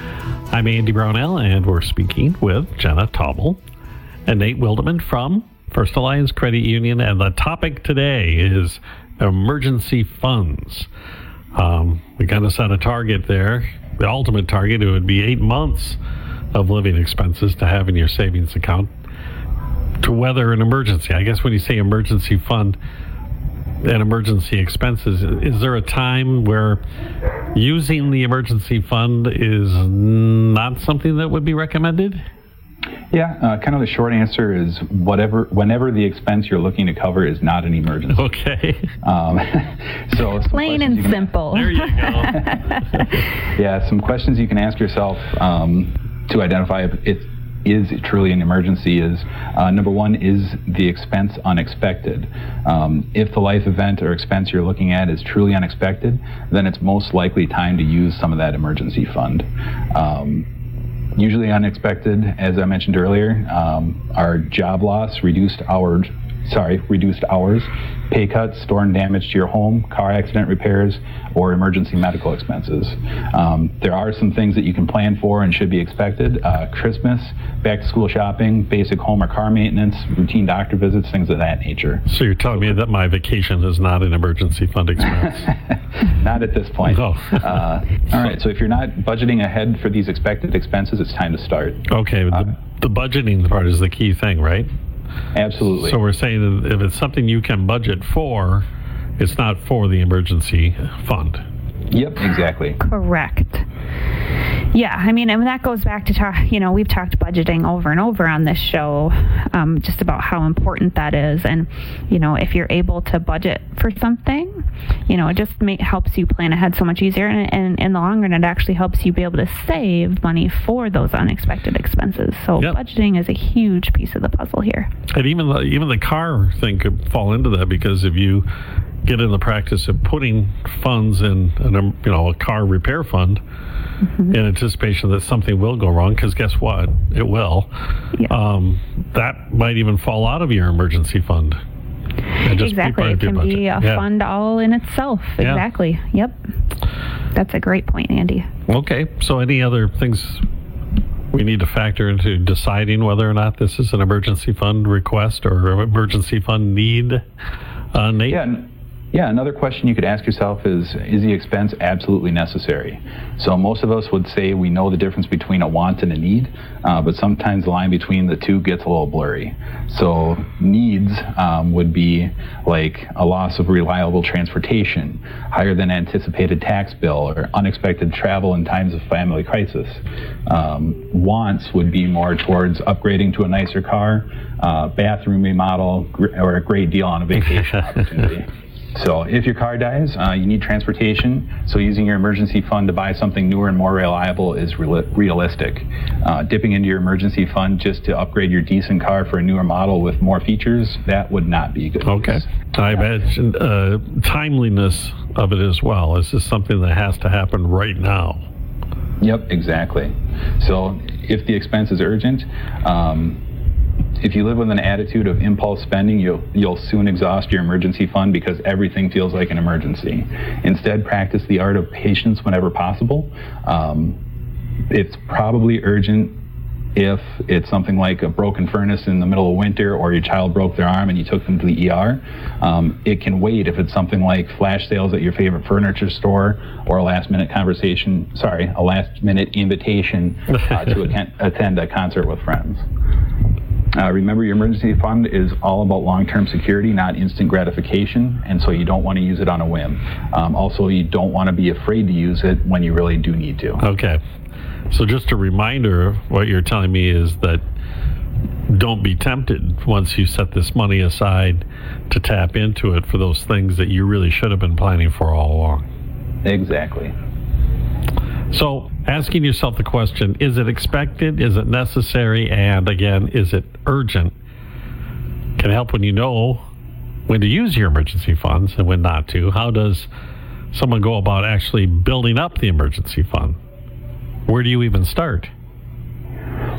I'm 0.53 0.67
Andy 0.67 0.91
Brownell, 0.91 1.37
and 1.37 1.65
we're 1.65 1.81
speaking 1.81 2.35
with 2.41 2.77
Jenna 2.77 3.07
Taubel 3.07 3.57
and 4.27 4.39
Nate 4.39 4.59
Wildeman 4.59 5.01
from 5.01 5.49
First 5.73 5.95
Alliance 5.95 6.31
Credit 6.31 6.59
Union. 6.59 7.01
And 7.01 7.19
the 7.19 7.31
topic 7.31 7.83
today 7.83 8.35
is 8.35 8.79
emergency 9.19 10.03
funds. 10.03 10.87
Um, 11.55 12.01
we 12.17 12.27
kind 12.27 12.45
of 12.45 12.53
set 12.53 12.71
a 12.71 12.77
target 12.77 13.27
there. 13.27 13.69
The 13.97 14.07
ultimate 14.07 14.47
target, 14.47 14.81
it 14.81 14.89
would 14.89 15.07
be 15.07 15.23
eight 15.23 15.39
months 15.39 15.97
of 16.53 16.69
living 16.69 16.97
expenses 16.97 17.55
to 17.55 17.65
have 17.65 17.89
in 17.89 17.95
your 17.95 18.07
savings 18.07 18.55
account 18.55 18.89
to 20.03 20.11
weather 20.11 20.53
an 20.53 20.61
emergency. 20.61 21.13
I 21.13 21.23
guess 21.23 21.43
when 21.43 21.53
you 21.53 21.59
say 21.59 21.77
emergency 21.77 22.37
fund, 22.37 22.77
and 23.83 24.01
emergency 24.01 24.59
expenses. 24.59 25.21
Is 25.43 25.59
there 25.61 25.75
a 25.75 25.81
time 25.81 26.43
where 26.45 26.79
using 27.55 28.11
the 28.11 28.23
emergency 28.23 28.81
fund 28.81 29.27
is 29.27 29.69
not 29.71 30.79
something 30.81 31.17
that 31.17 31.29
would 31.29 31.45
be 31.45 31.53
recommended? 31.53 32.21
Yeah, 33.11 33.33
uh, 33.41 33.59
kind 33.59 33.73
of 33.75 33.81
the 33.81 33.87
short 33.87 34.13
answer 34.13 34.53
is 34.55 34.77
whatever, 34.89 35.45
whenever 35.51 35.91
the 35.91 36.03
expense 36.05 36.47
you're 36.47 36.59
looking 36.59 36.85
to 36.85 36.93
cover 36.93 37.25
is 37.25 37.41
not 37.41 37.65
an 37.65 37.73
emergency. 37.73 38.21
Okay. 38.21 38.89
Um, 39.03 39.39
so 40.13 40.39
some 40.41 40.49
Plain 40.49 40.81
and 40.81 40.95
you 40.97 41.01
can- 41.03 41.11
simple. 41.11 41.53
There 41.55 41.71
you 41.71 41.79
go. 41.79 41.85
Yeah, 43.59 43.87
some 43.89 43.99
questions 43.99 44.39
you 44.39 44.47
can 44.47 44.57
ask 44.57 44.79
yourself 44.79 45.17
um, 45.41 46.25
to 46.29 46.41
identify 46.41 46.85
if 46.85 46.91
it's 47.03 47.25
is 47.65 47.89
truly 48.03 48.31
an 48.31 48.41
emergency 48.41 48.99
is 48.99 49.19
uh, 49.55 49.69
number 49.71 49.91
one 49.91 50.15
is 50.15 50.55
the 50.67 50.87
expense 50.87 51.37
unexpected. 51.45 52.27
Um, 52.65 53.09
if 53.13 53.33
the 53.33 53.39
life 53.39 53.67
event 53.67 54.01
or 54.01 54.13
expense 54.13 54.51
you're 54.51 54.63
looking 54.63 54.93
at 54.93 55.09
is 55.09 55.21
truly 55.23 55.53
unexpected, 55.53 56.19
then 56.51 56.65
it's 56.65 56.81
most 56.81 57.13
likely 57.13 57.47
time 57.47 57.77
to 57.77 57.83
use 57.83 58.17
some 58.19 58.31
of 58.31 58.37
that 58.37 58.53
emergency 58.53 59.05
fund. 59.05 59.43
Um, 59.95 60.45
usually 61.17 61.51
unexpected, 61.51 62.23
as 62.37 62.57
I 62.57 62.65
mentioned 62.65 62.95
earlier, 62.95 63.45
um, 63.51 64.09
are 64.15 64.37
job 64.37 64.83
loss, 64.83 65.21
reduced 65.23 65.61
hours, 65.67 66.07
sorry, 66.51 66.77
reduced 66.89 67.23
hours, 67.29 67.61
pay 68.11 68.27
cuts, 68.27 68.61
storm 68.61 68.93
damage 68.93 69.31
to 69.31 69.37
your 69.37 69.47
home, 69.47 69.85
car 69.91 70.11
accident 70.11 70.47
repairs, 70.47 70.97
or 71.35 71.53
emergency 71.53 71.95
medical 71.95 72.33
expenses. 72.33 72.87
Um, 73.33 73.71
there 73.81 73.93
are 73.93 74.11
some 74.11 74.33
things 74.33 74.55
that 74.55 74.63
you 74.63 74.73
can 74.73 74.87
plan 74.87 75.17
for 75.19 75.43
and 75.43 75.53
should 75.53 75.69
be 75.69 75.79
expected. 75.79 76.43
Uh, 76.43 76.67
Christmas, 76.71 77.21
back 77.63 77.81
to 77.81 77.87
school 77.87 78.07
shopping, 78.07 78.63
basic 78.63 78.99
home 78.99 79.21
or 79.21 79.27
car 79.27 79.49
maintenance, 79.51 79.95
routine 80.17 80.45
doctor 80.45 80.75
visits, 80.75 81.09
things 81.11 81.29
of 81.29 81.37
that 81.37 81.59
nature. 81.59 82.01
So 82.07 82.23
you're 82.23 82.35
telling 82.35 82.59
me 82.59 82.71
that 82.73 82.89
my 82.89 83.07
vacation 83.07 83.63
is 83.63 83.79
not 83.79 84.01
an 84.03 84.13
emergency 84.13 84.67
fund 84.67 84.89
expense? 84.89 85.35
not 86.23 86.43
at 86.43 86.53
this 86.53 86.69
point. 86.73 86.97
No. 86.97 87.13
uh, 87.33 87.85
all 88.13 88.23
right, 88.23 88.41
so 88.41 88.49
if 88.49 88.59
you're 88.59 88.69
not 88.69 88.89
budgeting 88.89 89.43
ahead 89.43 89.79
for 89.81 89.89
these 89.89 90.07
expected 90.07 90.55
expenses, 90.55 90.99
it's 90.99 91.13
time 91.13 91.31
to 91.31 91.43
start. 91.43 91.73
Okay, 91.91 92.23
the, 92.23 92.57
the 92.81 92.89
budgeting 92.89 93.47
part 93.47 93.67
is 93.67 93.79
the 93.79 93.89
key 93.89 94.13
thing, 94.13 94.41
right? 94.41 94.65
Absolutely. 95.35 95.91
So 95.91 95.99
we're 95.99 96.13
saying 96.13 96.63
that 96.63 96.71
if 96.71 96.81
it's 96.81 96.95
something 96.95 97.27
you 97.27 97.41
can 97.41 97.65
budget 97.65 98.03
for, 98.03 98.63
it's 99.19 99.37
not 99.37 99.57
for 99.67 99.87
the 99.87 100.01
emergency 100.01 100.75
fund. 101.07 101.37
Yep, 101.91 102.17
exactly. 102.17 102.75
Correct. 102.79 103.57
Yeah, 104.73 104.95
I 104.95 105.11
mean, 105.11 105.29
and 105.29 105.45
that 105.47 105.63
goes 105.63 105.83
back 105.83 106.05
to 106.07 106.13
talk. 106.13 106.51
You 106.51 106.59
know, 106.59 106.71
we've 106.71 106.87
talked 106.87 107.17
budgeting 107.19 107.67
over 107.67 107.91
and 107.91 107.99
over 107.99 108.27
on 108.27 108.43
this 108.43 108.57
show, 108.59 109.11
um, 109.53 109.81
just 109.81 110.01
about 110.01 110.21
how 110.21 110.45
important 110.45 110.95
that 110.95 111.13
is. 111.13 111.41
And 111.43 111.67
you 112.09 112.19
know, 112.19 112.35
if 112.35 112.53
you're 112.53 112.67
able 112.69 113.01
to 113.03 113.19
budget 113.19 113.61
for 113.79 113.91
something, 113.91 114.63
you 115.07 115.17
know, 115.17 115.27
it 115.27 115.37
just 115.37 115.59
make, 115.61 115.79
helps 115.79 116.17
you 116.17 116.27
plan 116.27 116.53
ahead 116.53 116.75
so 116.75 116.85
much 116.85 117.01
easier. 117.01 117.27
And, 117.27 117.51
and 117.53 117.79
in 117.79 117.93
the 117.93 117.99
long 117.99 118.21
run, 118.21 118.33
it 118.33 118.43
actually 118.43 118.75
helps 118.75 119.05
you 119.05 119.11
be 119.11 119.23
able 119.23 119.37
to 119.37 119.49
save 119.65 120.21
money 120.23 120.49
for 120.49 120.89
those 120.89 121.13
unexpected 121.13 121.75
expenses. 121.75 122.33
So 122.45 122.61
Yep. 122.61 122.75
budgeting 122.75 123.19
is 123.19 123.27
a 123.29 123.33
huge 123.33 123.93
piece 123.93 124.15
of 124.15 124.21
the 124.21 124.29
puzzle 124.29 124.61
here. 124.61 124.89
And 125.15 125.25
even 125.25 125.49
the, 125.49 125.61
even 125.61 125.87
the 125.87 125.97
car 125.97 126.51
thing 126.59 126.77
could 126.77 127.09
fall 127.11 127.33
into 127.33 127.49
that 127.51 127.67
because 127.67 128.03
if 128.03 128.15
you 128.15 128.43
get 129.05 129.19
in 129.21 129.31
the 129.31 129.39
practice 129.39 129.87
of 129.87 130.01
putting 130.03 130.49
funds 130.83 131.21
in, 131.21 131.51
an, 131.59 131.75
um, 131.75 131.97
you 132.05 132.11
know, 132.11 132.29
a 132.29 132.33
car 132.35 132.65
repair 132.65 133.03
fund 133.03 133.39
in 134.17 134.35
anticipation 134.37 135.09
that 135.11 135.21
something 135.21 135.59
will 135.59 135.75
go 135.75 135.87
wrong, 135.89 136.15
because 136.15 136.33
guess 136.33 136.53
what, 136.53 136.89
it 137.15 137.27
will. 137.27 137.69
Yeah. 138.17 138.27
Um, 138.29 138.79
that 139.13 139.51
might 139.53 139.77
even 139.77 139.97
fall 139.97 140.25
out 140.27 140.41
of 140.41 140.51
your 140.51 140.67
emergency 140.67 141.19
fund. 141.21 141.55
Just 142.55 142.71
exactly, 142.73 143.11
it 143.11 143.19
can 143.19 143.35
budget. 143.35 143.55
be 143.55 143.67
a 143.67 143.79
Yeah. 143.79 143.95
fund 143.95 144.21
all 144.23 144.59
in 144.59 144.73
itself. 144.73 145.21
Yeah. 145.37 145.53
Exactly. 145.53 145.99
Yep. 146.13 146.33
That's 147.33 147.53
a 147.53 147.59
great 147.59 147.85
point, 147.85 148.09
Andy. 148.11 148.45
Okay. 148.67 149.07
So, 149.21 149.39
any 149.39 149.61
other 149.61 149.87
things 149.87 150.39
we 151.31 151.43
need 151.43 151.59
to 151.59 151.67
factor 151.67 152.09
into 152.09 152.37
deciding 152.37 153.03
whether 153.03 153.29
or 153.29 153.33
not 153.33 153.57
this 153.57 153.79
is 153.79 153.93
an 153.93 154.01
emergency 154.01 154.51
fund 154.53 154.87
request 154.87 155.45
or 155.45 155.81
emergency 155.81 156.39
fund 156.39 156.73
need? 156.73 157.21
Uh, 157.93 158.11
Nate? 158.11 158.31
Yeah, 158.31 158.41
n- 158.43 158.68
yeah. 159.11 159.29
Another 159.29 159.53
question 159.53 159.87
you 159.87 159.95
could 159.95 160.05
ask 160.05 160.25
yourself 160.25 160.65
is: 160.65 160.95
Is 160.95 161.21
the 161.21 161.33
expense 161.33 161.73
absolutely 161.79 162.31
necessary? 162.31 162.99
So 163.39 163.57
most 163.57 163.83
of 163.83 163.91
us 163.91 164.05
would 164.11 164.27
say 164.27 164.53
we 164.53 164.69
know 164.69 164.89
the 164.89 164.97
difference 164.97 165.25
between 165.27 165.61
a 165.61 165.67
want 165.67 166.03
and 166.03 166.11
a 166.11 166.17
need, 166.17 166.51
uh, 166.83 167.01
but 167.01 167.15
sometimes 167.15 167.63
the 167.63 167.69
line 167.69 167.89
between 167.89 168.27
the 168.27 168.35
two 168.35 168.61
gets 168.61 168.83
a 168.83 168.89
little 168.89 169.07
blurry. 169.07 169.55
So 169.97 170.35
needs 170.59 171.11
um, 171.37 171.71
would 171.73 171.93
be 171.93 172.29
like 172.67 173.07
a 173.15 173.25
loss 173.25 173.59
of 173.59 173.69
reliable 173.69 174.23
transportation, 174.23 175.19
higher 175.51 175.73
than 175.73 175.89
anticipated 175.89 176.61
tax 176.61 176.93
bill, 176.93 177.29
or 177.29 177.49
unexpected 177.53 178.13
travel 178.13 178.53
in 178.55 178.65
times 178.65 178.93
of 178.93 179.01
family 179.09 179.43
crisis. 179.43 179.87
Um, 180.51 181.09
wants 181.13 181.69
would 181.73 181.91
be 181.91 182.05
more 182.05 182.35
towards 182.35 182.79
upgrading 182.81 183.35
to 183.37 183.43
a 183.43 183.47
nicer 183.47 183.81
car, 183.81 184.29
uh, 184.59 184.89
bathroom 184.89 185.43
remodel, 185.43 186.07
or 186.37 186.57
a 186.57 186.63
great 186.63 186.89
deal 186.89 187.07
on 187.07 187.21
a 187.21 187.25
vacation 187.25 187.79
opportunity. 187.83 188.45
So 188.97 189.23
if 189.23 189.45
your 189.45 189.55
car 189.55 189.77
dies, 189.77 190.15
uh, 190.17 190.31
you 190.31 190.45
need 190.45 190.61
transportation. 190.61 191.49
So 191.67 191.79
using 191.79 192.05
your 192.05 192.15
emergency 192.15 192.61
fund 192.61 192.87
to 192.87 192.93
buy 192.93 193.13
something 193.13 193.49
newer 193.49 193.69
and 193.69 193.77
more 193.77 193.93
reliable 193.93 194.53
is 194.53 194.73
reali- 194.73 195.07
realistic. 195.15 195.83
Uh, 196.25 196.43
dipping 196.43 196.73
into 196.73 196.87
your 196.87 196.97
emergency 196.97 197.45
fund 197.45 197.79
just 197.79 198.03
to 198.05 198.17
upgrade 198.17 198.51
your 198.51 198.61
decent 198.61 199.01
car 199.01 199.25
for 199.25 199.37
a 199.37 199.41
newer 199.41 199.63
model 199.63 200.01
with 200.01 200.21
more 200.21 200.39
features, 200.39 200.97
that 201.07 201.31
would 201.31 201.47
not 201.47 201.73
be 201.73 201.89
good. 201.89 202.07
Okay. 202.07 202.33
news. 202.33 202.47
I 202.73 202.91
imagine 202.91 203.55
uh, 203.55 203.99
timeliness 204.23 205.11
of 205.35 205.53
it 205.53 205.59
as 205.59 205.81
well. 205.81 206.17
Is 206.17 206.31
this 206.31 206.45
something 206.45 206.81
that 206.81 206.97
has 206.97 207.17
to 207.19 207.29
happen 207.29 207.67
right 207.67 207.97
now? 207.97 208.49
Yep, 209.21 209.51
exactly. 209.51 210.13
So 210.61 210.99
if 211.23 211.45
the 211.45 211.53
expense 211.53 211.91
is 211.91 212.01
urgent, 212.01 212.43
um, 212.85 213.45
if 214.21 214.35
you 214.35 214.45
live 214.45 214.57
with 214.57 214.69
an 214.69 214.79
attitude 214.79 215.27
of 215.27 215.41
impulse 215.41 215.81
spending, 215.81 216.19
you'll 216.19 216.43
you'll 216.53 216.77
soon 216.77 217.07
exhaust 217.07 217.51
your 217.51 217.61
emergency 217.61 218.07
fund 218.07 218.33
because 218.33 218.59
everything 218.65 219.09
feels 219.09 219.33
like 219.33 219.49
an 219.49 219.57
emergency. 219.57 220.25
Instead, 220.63 221.05
practice 221.05 221.43
the 221.47 221.59
art 221.59 221.77
of 221.77 221.89
patience 221.91 222.43
whenever 222.43 222.69
possible. 222.69 223.31
Um, 223.65 224.17
it's 224.89 225.15
probably 225.27 225.83
urgent 225.83 226.37
if 226.95 227.19
it's 227.47 227.69
something 227.69 227.97
like 227.97 228.23
a 228.23 228.29
broken 228.29 228.67
furnace 228.67 229.07
in 229.07 229.19
the 229.19 229.25
middle 229.25 229.51
of 229.51 229.57
winter 229.57 229.95
or 229.95 230.11
your 230.11 230.21
child 230.21 230.53
broke 230.53 230.75
their 230.75 230.87
arm 230.87 231.09
and 231.09 231.17
you 231.17 231.23
took 231.23 231.45
them 231.45 231.59
to 231.59 231.65
the 231.65 231.89
ER. 231.89 232.19
Um, 232.61 232.99
it 233.05 233.21
can 233.21 233.39
wait 233.39 233.67
if 233.67 233.77
it's 233.77 233.93
something 233.93 234.21
like 234.21 234.49
flash 234.57 234.89
sales 234.89 235.13
at 235.13 235.21
your 235.21 235.33
favorite 235.33 235.65
furniture 235.65 236.09
store 236.09 236.59
or 236.87 236.97
a 236.97 237.03
last 237.03 237.29
minute 237.29 237.51
conversation, 237.51 238.31
sorry, 238.35 238.71
a 238.75 238.81
last 238.81 239.21
minute 239.21 239.49
invitation 239.53 240.35
uh, 240.47 240.85
to 240.85 241.03
atten- 241.03 241.33
attend 241.39 241.77
a 241.77 241.87
concert 241.87 242.27
with 242.27 242.41
friends. 242.41 242.77
Uh, 243.99 244.11
remember, 244.11 244.43
your 244.43 244.55
emergency 244.55 244.93
fund 244.99 245.27
is 245.27 245.51
all 245.61 245.81
about 245.81 246.03
long-term 246.03 246.47
security, 246.47 246.93
not 246.93 247.17
instant 247.17 247.49
gratification, 247.49 248.41
and 248.45 248.61
so 248.61 248.71
you 248.71 248.85
don't 248.85 249.03
want 249.03 249.17
to 249.17 249.21
use 249.21 249.39
it 249.39 249.49
on 249.49 249.59
a 249.59 249.67
whim. 249.67 249.99
Um, 250.33 250.55
also, 250.55 250.87
you 250.87 251.03
don't 251.03 251.33
want 251.33 251.47
to 251.47 251.53
be 251.53 251.69
afraid 251.69 252.07
to 252.07 252.13
use 252.13 252.41
it 252.43 252.65
when 252.65 252.81
you 252.81 252.93
really 252.93 253.17
do 253.17 253.35
need 253.35 253.59
to. 253.59 253.71
Okay. 253.85 254.21
So 254.91 255.05
just 255.05 255.31
a 255.31 255.35
reminder, 255.35 256.13
what 256.29 256.47
you're 256.47 256.61
telling 256.61 256.91
me 256.91 257.09
is 257.09 257.37
that 257.39 257.61
don't 258.77 259.03
be 259.03 259.15
tempted 259.15 259.85
once 259.85 260.17
you 260.17 260.25
set 260.25 260.51
this 260.51 260.75
money 260.75 261.01
aside 261.01 261.65
to 262.11 262.19
tap 262.19 262.55
into 262.55 262.93
it 262.93 263.05
for 263.05 263.17
those 263.17 263.43
things 263.43 263.77
that 263.77 263.89
you 263.89 264.05
really 264.05 264.29
should 264.29 264.51
have 264.51 264.59
been 264.59 264.75
planning 264.75 265.11
for 265.11 265.33
all 265.33 265.57
along. 265.57 266.41
Exactly. 266.45 267.13
So, 268.51 268.89
asking 269.05 269.43
yourself 269.43 269.77
the 269.77 269.83
question 269.83 270.35
is 270.39 270.57
it 270.57 270.67
expected? 270.67 271.39
Is 271.39 271.55
it 271.55 271.67
necessary? 271.67 272.49
And 272.49 272.89
again, 272.89 273.27
is 273.27 273.53
it 273.53 273.63
urgent? 273.85 274.33
Can 275.59 275.69
help 275.69 275.93
when 275.93 276.03
you 276.03 276.11
know 276.11 276.61
when 277.27 277.41
to 277.41 277.47
use 277.47 277.77
your 277.77 277.89
emergency 277.89 278.33
funds 278.33 278.73
and 278.77 278.87
when 278.87 279.03
not 279.03 279.27
to. 279.27 279.51
How 279.51 279.69
does 279.69 280.07
someone 280.71 280.99
go 280.99 281.17
about 281.17 281.45
actually 281.45 281.85
building 281.85 282.39
up 282.39 282.57
the 282.57 282.67
emergency 282.69 283.21
fund? 283.21 283.55
Where 284.47 284.63
do 284.63 284.69
you 284.69 284.81
even 284.81 285.05
start? 285.05 285.47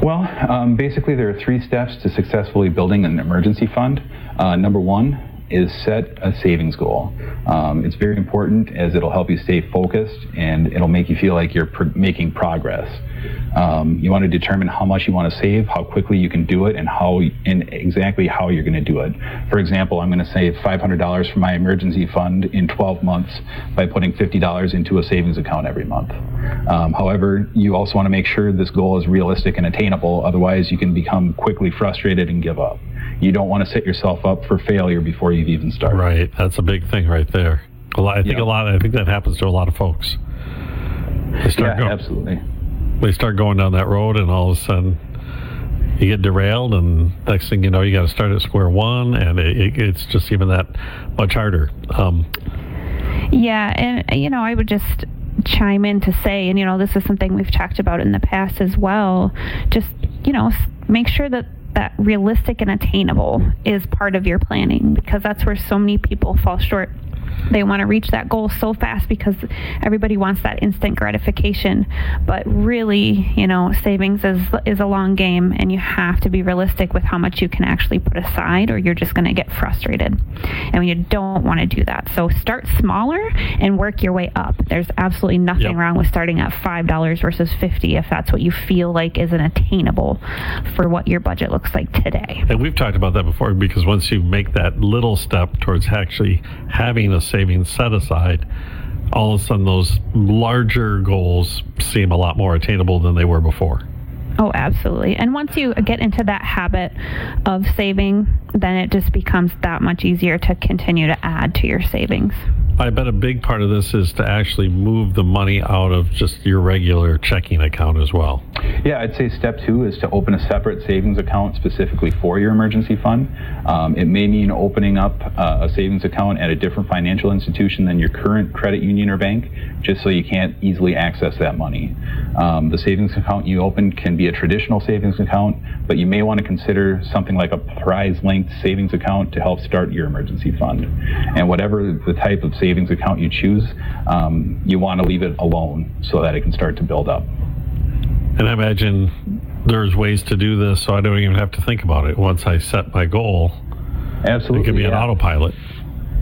Well, 0.03 0.27
um, 0.51 0.77
basically, 0.77 1.15
there 1.15 1.31
are 1.31 1.39
three 1.39 1.65
steps 1.65 1.97
to 2.03 2.09
successfully 2.09 2.69
building 2.69 3.05
an 3.05 3.21
emergency 3.21 3.69
fund. 3.73 4.03
Uh, 4.39 4.57
number 4.57 4.81
one 4.81 5.30
is 5.51 5.73
set 5.85 6.19
a 6.23 6.35
savings 6.41 6.77
goal. 6.77 7.13
Um, 7.47 7.85
it's 7.85 7.97
very 7.97 8.17
important 8.17 8.77
as 8.77 8.95
it'll 8.95 9.11
help 9.11 9.31
you 9.31 9.39
stay 9.39 9.69
focused 9.71 10.27
and 10.37 10.73
it'll 10.73 10.89
make 10.89 11.09
you 11.09 11.17
feel 11.17 11.35
like 11.35 11.55
you're 11.55 11.67
pr- 11.67 11.85
making 11.95 12.33
progress. 12.33 12.89
Um, 13.57 13.99
you 13.99 14.11
want 14.11 14.23
to 14.23 14.29
determine 14.29 14.69
how 14.69 14.85
much 14.85 15.07
you 15.07 15.13
want 15.13 15.33
to 15.33 15.39
save, 15.39 15.67
how 15.67 15.85
quickly 15.85 16.17
you 16.17 16.31
can 16.31 16.47
do 16.47 16.67
it, 16.67 16.77
and 16.77 16.89
how 16.89 17.21
and 17.45 17.69
exactly 17.73 18.27
how 18.27 18.49
you're 18.49 18.63
going 18.63 18.73
to 18.73 18.93
do 18.93 19.01
it. 19.01 19.13
For 19.51 19.59
example, 19.59 20.01
I'm 20.01 20.09
going 20.09 20.25
to 20.25 20.33
save 20.33 20.55
$500 20.55 21.33
from 21.33 21.41
my 21.41 21.55
emergency 21.55 22.07
fund 22.07 22.45
in 22.47 22.69
12 22.69 23.03
months 23.03 23.41
by 23.75 23.87
putting 23.87 24.13
$50 24.13 24.75
into 24.75 24.99
a 24.99 25.03
savings 25.03 25.37
account 25.37 25.67
every 25.67 25.85
month. 25.85 26.11
Um, 26.69 26.93
however, 26.93 27.49
you 27.55 27.75
also 27.75 27.97
want 27.97 28.07
to 28.07 28.11
make 28.11 28.27
sure 28.27 28.53
this 28.53 28.71
goal 28.71 29.01
is 29.01 29.07
realistic 29.07 29.57
and 29.57 29.67
attainable. 29.67 30.25
Otherwise, 30.25 30.71
you 30.71 30.79
can 30.79 30.95
become 30.95 31.35
quickly 31.35 31.71
frustrated 31.71 32.29
and 32.29 32.43
give 32.43 32.59
up. 32.59 32.79
You 33.21 33.33
don't 33.33 33.49
want 33.49 33.65
to 33.65 33.71
set 33.71 33.85
yourself 33.85 34.25
up 34.25 34.45
for 34.47 34.59
failure 34.59 35.01
before 35.01 35.33
you've 35.33 35.49
even 35.49 35.71
started. 35.71 35.97
Right. 35.99 36.31
That's 36.39 36.59
a 36.59 36.63
big 36.63 36.89
thing 36.91 37.07
right 37.09 37.31
there. 37.31 37.63
A 37.97 38.01
lot, 38.01 38.19
I 38.19 38.23
think 38.23 38.37
Yeah. 38.37 38.43
a 38.43 38.45
lot. 38.45 38.69
I 38.69 38.79
think 38.79 38.95
that 38.95 39.09
happens 39.09 39.37
to 39.39 39.47
a 39.47 39.51
lot 39.51 39.69
of 39.69 39.77
folks. 39.77 40.17
They 41.33 41.51
start 41.51 41.79
Yeah, 41.79 41.85
go- 41.87 41.93
absolutely. 41.93 42.41
they 43.01 43.13
start 43.13 43.37
going 43.37 43.57
down 43.59 43.73
that 43.73 43.87
road, 43.89 44.17
and 44.17 44.31
all 44.31 44.51
of 44.51 44.59
a 44.59 44.61
sudden 44.61 44.99
you 45.99 46.07
get 46.09 46.23
derailed, 46.23 46.73
and 46.75 47.13
next 47.27 47.49
thing 47.51 47.63
you 47.63 47.71
know, 47.71 47.83
you 47.83 47.93
got 47.93 48.03
to 48.03 48.09
start 48.09 48.33
at 48.33 48.41
square 48.41 48.69
one, 48.71 49.15
and 49.15 49.39
it, 49.39 49.57
it, 49.57 49.79
it's 49.79 50.07
just 50.07 50.33
even 50.33 50.49
that 50.49 50.67
much 51.19 51.35
harder. 51.35 51.71
Um, 51.91 52.25
Yeah, 53.33 53.73
and 53.77 54.21
you 54.21 54.31
know, 54.31 54.43
I 54.43 54.55
would 54.55 54.67
just 54.67 55.05
chime 55.45 55.85
in 55.85 56.01
to 56.03 56.13
say, 56.13 56.49
and 56.49 56.59
you 56.59 56.65
know, 56.65 56.79
this 56.79 56.97
is 56.97 57.05
something 57.05 57.35
we've 57.35 57.51
talked 57.51 57.79
about 57.79 58.01
in 58.01 58.13
the 58.13 58.21
past 58.21 58.61
as 58.61 58.77
well. 58.77 59.33
Just 59.69 59.89
you 60.25 60.33
know, 60.33 60.51
make 60.89 61.09
sure 61.09 61.29
that 61.29 61.47
that 61.75 61.93
realistic 61.99 62.61
and 62.61 62.71
attainable 62.71 63.43
is 63.65 63.85
part 63.87 64.17
of 64.17 64.27
your 64.27 64.39
planning 64.39 64.95
because 64.95 65.23
that's 65.23 65.45
where 65.45 65.57
so 65.57 65.79
many 65.79 65.99
people 65.99 66.37
fall 66.37 66.59
short 66.59 66.91
they 67.51 67.63
want 67.63 67.81
to 67.81 67.87
reach 67.87 68.09
that 68.09 68.29
goal 68.29 68.49
so 68.49 68.75
fast 68.75 69.09
because 69.09 69.37
everybody 69.83 70.17
wants 70.17 70.43
that 70.43 70.63
instant 70.63 70.97
gratification. 70.97 71.87
But 72.27 72.47
really 72.47 73.33
you 73.37 73.47
know 73.47 73.73
savings 73.83 74.25
is 74.25 74.41
is 74.67 74.81
a 74.81 74.87
long 74.87 75.15
game 75.15 75.53
and 75.57 75.71
you 75.71 75.79
have 75.79 76.21
to 76.21 76.31
be 76.31 76.43
realistic 76.43 76.95
with 76.95 77.03
how 77.03 77.19
much 77.19 77.41
you 77.41 77.49
can 77.49 77.65
actually 77.65 77.99
put 77.99 78.17
aside 78.17 78.71
or 78.71 78.79
you're 78.79 78.95
just 78.95 79.15
going 79.15 79.25
to 79.25 79.33
get 79.33 79.53
frustrated. 79.53 80.21
And 80.73 80.87
you 80.87 80.95
don't 80.95 81.45
want 81.45 81.61
to 81.61 81.67
do 81.67 81.85
that. 81.85 82.11
So 82.15 82.29
start 82.29 82.67
smaller 82.79 83.31
and 83.35 83.79
work 83.79 84.03
your 84.03 84.13
way 84.13 84.31
up. 84.35 84.57
There's 84.69 84.87
absolutely 84.97 85.39
nothing 85.39 85.63
yep. 85.63 85.77
wrong 85.77 85.97
with 85.97 86.07
starting 86.09 86.41
at 86.41 86.53
$5 86.53 87.21
versus 87.21 87.51
50 87.61 87.97
if 87.97 88.07
that's 88.09 88.33
what 88.33 88.41
you 88.41 88.51
feel 88.51 88.93
like 88.93 89.19
is 89.19 89.33
an 89.33 89.41
attainable 89.41 90.21
for 90.77 90.89
what 90.89 91.09
your 91.09 91.21
budget 91.21 91.51
looks 91.51 91.75
like 91.75 91.93
today. 92.05 92.45
And 92.49 92.61
we've 92.61 92.75
talked 92.75 92.97
about 92.97 93.15
that 93.15 93.25
before 93.25 93.55
because 93.55 93.85
once 93.85 94.11
you 94.11 94.23
make 94.23 94.53
that 94.55 94.81
little 94.81 95.17
step 95.17 95.61
towards 95.61 95.89
actually 95.89 96.43
having 96.71 97.13
a 97.13 97.20
savings 97.21 97.69
set 97.69 97.93
aside, 97.93 98.47
all 99.13 99.35
of 99.35 99.41
a 99.41 99.45
sudden 99.45 99.65
those 99.65 99.99
larger 100.15 101.01
goals 101.01 101.63
seem 101.81 102.13
a 102.13 102.17
lot 102.17 102.37
more 102.37 102.55
attainable 102.55 103.01
than 103.01 103.15
they 103.15 103.25
were 103.25 103.41
before. 103.41 103.83
Oh, 104.39 104.53
absolutely. 104.55 105.17
And 105.17 105.35
once 105.35 105.57
you 105.57 105.75
get 105.75 106.01
into 106.01 106.25
that 106.25 106.43
habit 106.43 106.93
of 107.45 107.67
saving, 107.77 108.27
then 108.55 108.77
it 108.77 108.91
just 108.91 109.13
becomes 109.13 109.53
that 109.63 109.83
much 109.83 110.05
easier 110.05 110.39
to 110.39 110.55
continue 110.55 111.09
to 111.09 111.25
add 111.25 111.55
to 111.57 111.67
your 111.67 111.83
savings. 111.83 112.33
I 112.79 112.89
bet 112.91 113.07
a 113.07 113.13
big 113.13 113.43
part 113.43 113.61
of 113.61 113.69
this 113.69 113.93
is 113.93 114.13
to 114.15 114.27
actually 114.27 114.69
move 114.69 115.15
the 115.15 115.23
money 115.23 115.61
out 115.63 115.93
of 115.93 116.11
just 116.11 116.47
your 116.47 116.61
regular 116.61 117.19
checking 117.19 117.61
account 117.61 117.99
as 117.99 118.13
well. 118.13 118.43
Yeah, 118.85 119.01
I'd 119.01 119.15
say 119.17 119.29
step 119.29 119.59
two 119.67 119.85
is 119.85 119.99
to 119.99 120.09
open 120.11 120.33
a 120.33 120.49
separate 120.49 120.87
savings 120.87 121.19
account 121.19 121.57
specifically 121.57 122.11
for 122.11 122.39
your 122.39 122.51
emergency 122.53 122.97
fund. 122.97 123.29
Um, 123.67 123.95
it 123.97 124.07
may 124.07 124.27
mean 124.27 124.51
opening 124.51 124.97
up 124.97 125.21
uh, 125.37 125.69
a 125.69 125.75
savings 125.75 126.05
account 126.05 126.41
at 126.41 126.49
a 126.49 126.57
different 126.57 126.89
financial 126.89 127.33
institution 127.33 127.85
than 127.85 127.99
your 127.99 128.09
current 128.09 128.55
credit 128.55 128.83
union 128.83 129.11
or 129.11 129.19
bank, 129.19 129.51
just 129.83 130.03
so 130.03 130.09
you 130.09 130.25
can't 130.25 130.57
easily 130.63 130.97
access 130.97 131.37
that 131.39 131.59
money. 131.59 131.95
Um, 132.39 132.71
the 132.71 132.79
savings 132.79 133.13
account 133.17 133.47
you 133.47 133.61
open 133.61 133.93
can 133.93 134.17
be 134.17 134.29
a 134.29 134.33
traditional 134.33 134.81
savings 134.81 135.21
account, 135.21 135.57
but 135.87 135.99
you 135.99 136.07
may 136.07 136.23
want 136.23 136.39
to 136.39 136.47
consider 136.47 137.03
something 137.13 137.37
like 137.37 137.53
a 137.53 137.59
prize 137.59 138.17
linked 138.23 138.51
savings 138.63 138.95
account 138.95 139.33
to 139.33 139.41
help 139.41 139.61
start 139.61 139.93
your 139.93 140.07
emergency 140.07 140.57
fund. 140.57 140.85
And 141.37 141.47
whatever 141.49 141.93
the 142.07 142.15
type 142.15 142.43
of 142.43 142.55
savings 142.55 142.70
account 142.79 143.21
you 143.21 143.29
choose, 143.29 143.65
um, 144.07 144.61
you 144.65 144.79
want 144.79 145.01
to 145.01 145.07
leave 145.07 145.23
it 145.23 145.37
alone 145.39 145.95
so 146.03 146.23
that 146.23 146.35
it 146.35 146.43
can 146.43 146.53
start 146.53 146.77
to 146.77 146.83
build 146.83 147.09
up. 147.09 147.23
And 148.39 148.49
I 148.49 148.53
imagine 148.53 149.63
there's 149.67 149.95
ways 149.95 150.23
to 150.25 150.37
do 150.37 150.57
this 150.57 150.83
so 150.83 150.95
I 150.95 151.01
don't 151.01 151.19
even 151.19 151.37
have 151.37 151.51
to 151.53 151.61
think 151.61 151.83
about 151.83 152.09
it. 152.09 152.17
Once 152.17 152.47
I 152.47 152.59
set 152.59 152.95
my 152.95 153.05
goal, 153.05 153.53
Absolutely, 154.25 154.61
it 154.61 154.65
can 154.65 154.77
be 154.77 154.83
yeah. 154.83 154.89
an 154.89 154.95
autopilot. 154.95 155.55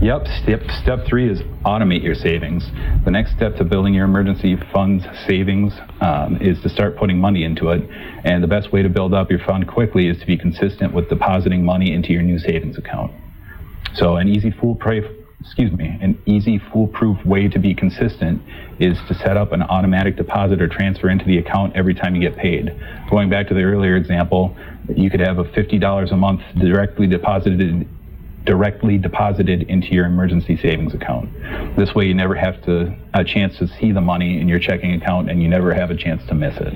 Yep. 0.00 0.28
Step 0.43 0.62
step 0.81 1.07
three 1.07 1.28
is 1.28 1.40
automate 1.64 2.05
your 2.05 2.14
savings. 2.14 2.64
The 3.05 3.11
next 3.11 3.33
step 3.33 3.57
to 3.57 3.64
building 3.64 3.95
your 3.95 4.05
emergency 4.05 4.57
funds 4.73 5.05
savings 5.26 5.73
um, 6.00 6.37
is 6.40 6.61
to 6.62 6.69
start 6.69 6.97
putting 6.97 7.19
money 7.19 7.43
into 7.43 7.71
it. 7.71 7.88
And 8.25 8.43
the 8.43 8.47
best 8.47 8.73
way 8.73 8.83
to 8.83 8.88
build 8.88 9.12
up 9.12 9.28
your 9.28 9.40
fund 9.40 9.67
quickly 9.67 10.07
is 10.07 10.17
to 10.21 10.26
be 10.26 10.37
consistent 10.37 10.95
with 10.95 11.09
depositing 11.09 11.64
money 11.64 11.93
into 11.93 12.12
your 12.12 12.23
new 12.23 12.38
savings 12.38 12.78
account. 12.78 13.12
So 13.95 14.17
an 14.17 14.28
easy 14.28 14.52
foolproof 14.52 15.05
excuse 15.40 15.71
me, 15.73 15.97
an 16.00 16.21
easy 16.26 16.59
foolproof 16.59 17.25
way 17.25 17.49
to 17.49 17.59
be 17.59 17.75
consistent 17.75 18.42
is 18.78 18.99
to 19.07 19.14
set 19.14 19.37
up 19.37 19.52
an 19.52 19.62
automatic 19.62 20.16
deposit 20.16 20.61
or 20.61 20.68
transfer 20.68 21.09
into 21.09 21.25
the 21.25 21.38
account 21.38 21.75
every 21.76 21.95
time 21.95 22.14
you 22.14 22.21
get 22.21 22.37
paid. 22.37 22.75
Going 23.09 23.30
back 23.30 23.49
to 23.49 23.54
the 23.54 23.62
earlier 23.62 23.97
example, 23.97 24.57
you 24.88 25.11
could 25.11 25.21
have 25.21 25.38
a 25.38 25.45
$50 25.45 26.12
a 26.12 26.16
month 26.16 26.42
directly 26.59 27.07
deposited 27.07 27.88
directly 28.45 28.97
deposited 28.97 29.62
into 29.64 29.88
your 29.88 30.07
emergency 30.07 30.57
savings 30.57 30.95
account. 30.95 31.28
This 31.76 31.95
way 31.95 32.06
you 32.06 32.15
never 32.15 32.34
have 32.34 32.62
to 32.65 32.97
a 33.12 33.23
chance 33.23 33.58
to 33.58 33.69
see 33.69 33.93
the 33.93 34.00
money 34.00 34.41
in 34.41 34.49
your 34.49 34.58
checking 34.58 34.95
account 34.95 35.30
and 35.30 35.43
you 35.43 35.49
never 35.49 35.75
have 35.75 35.91
a 35.91 35.97
chance 35.97 36.25
to 36.28 36.34
miss 36.34 36.56
it. 36.56 36.75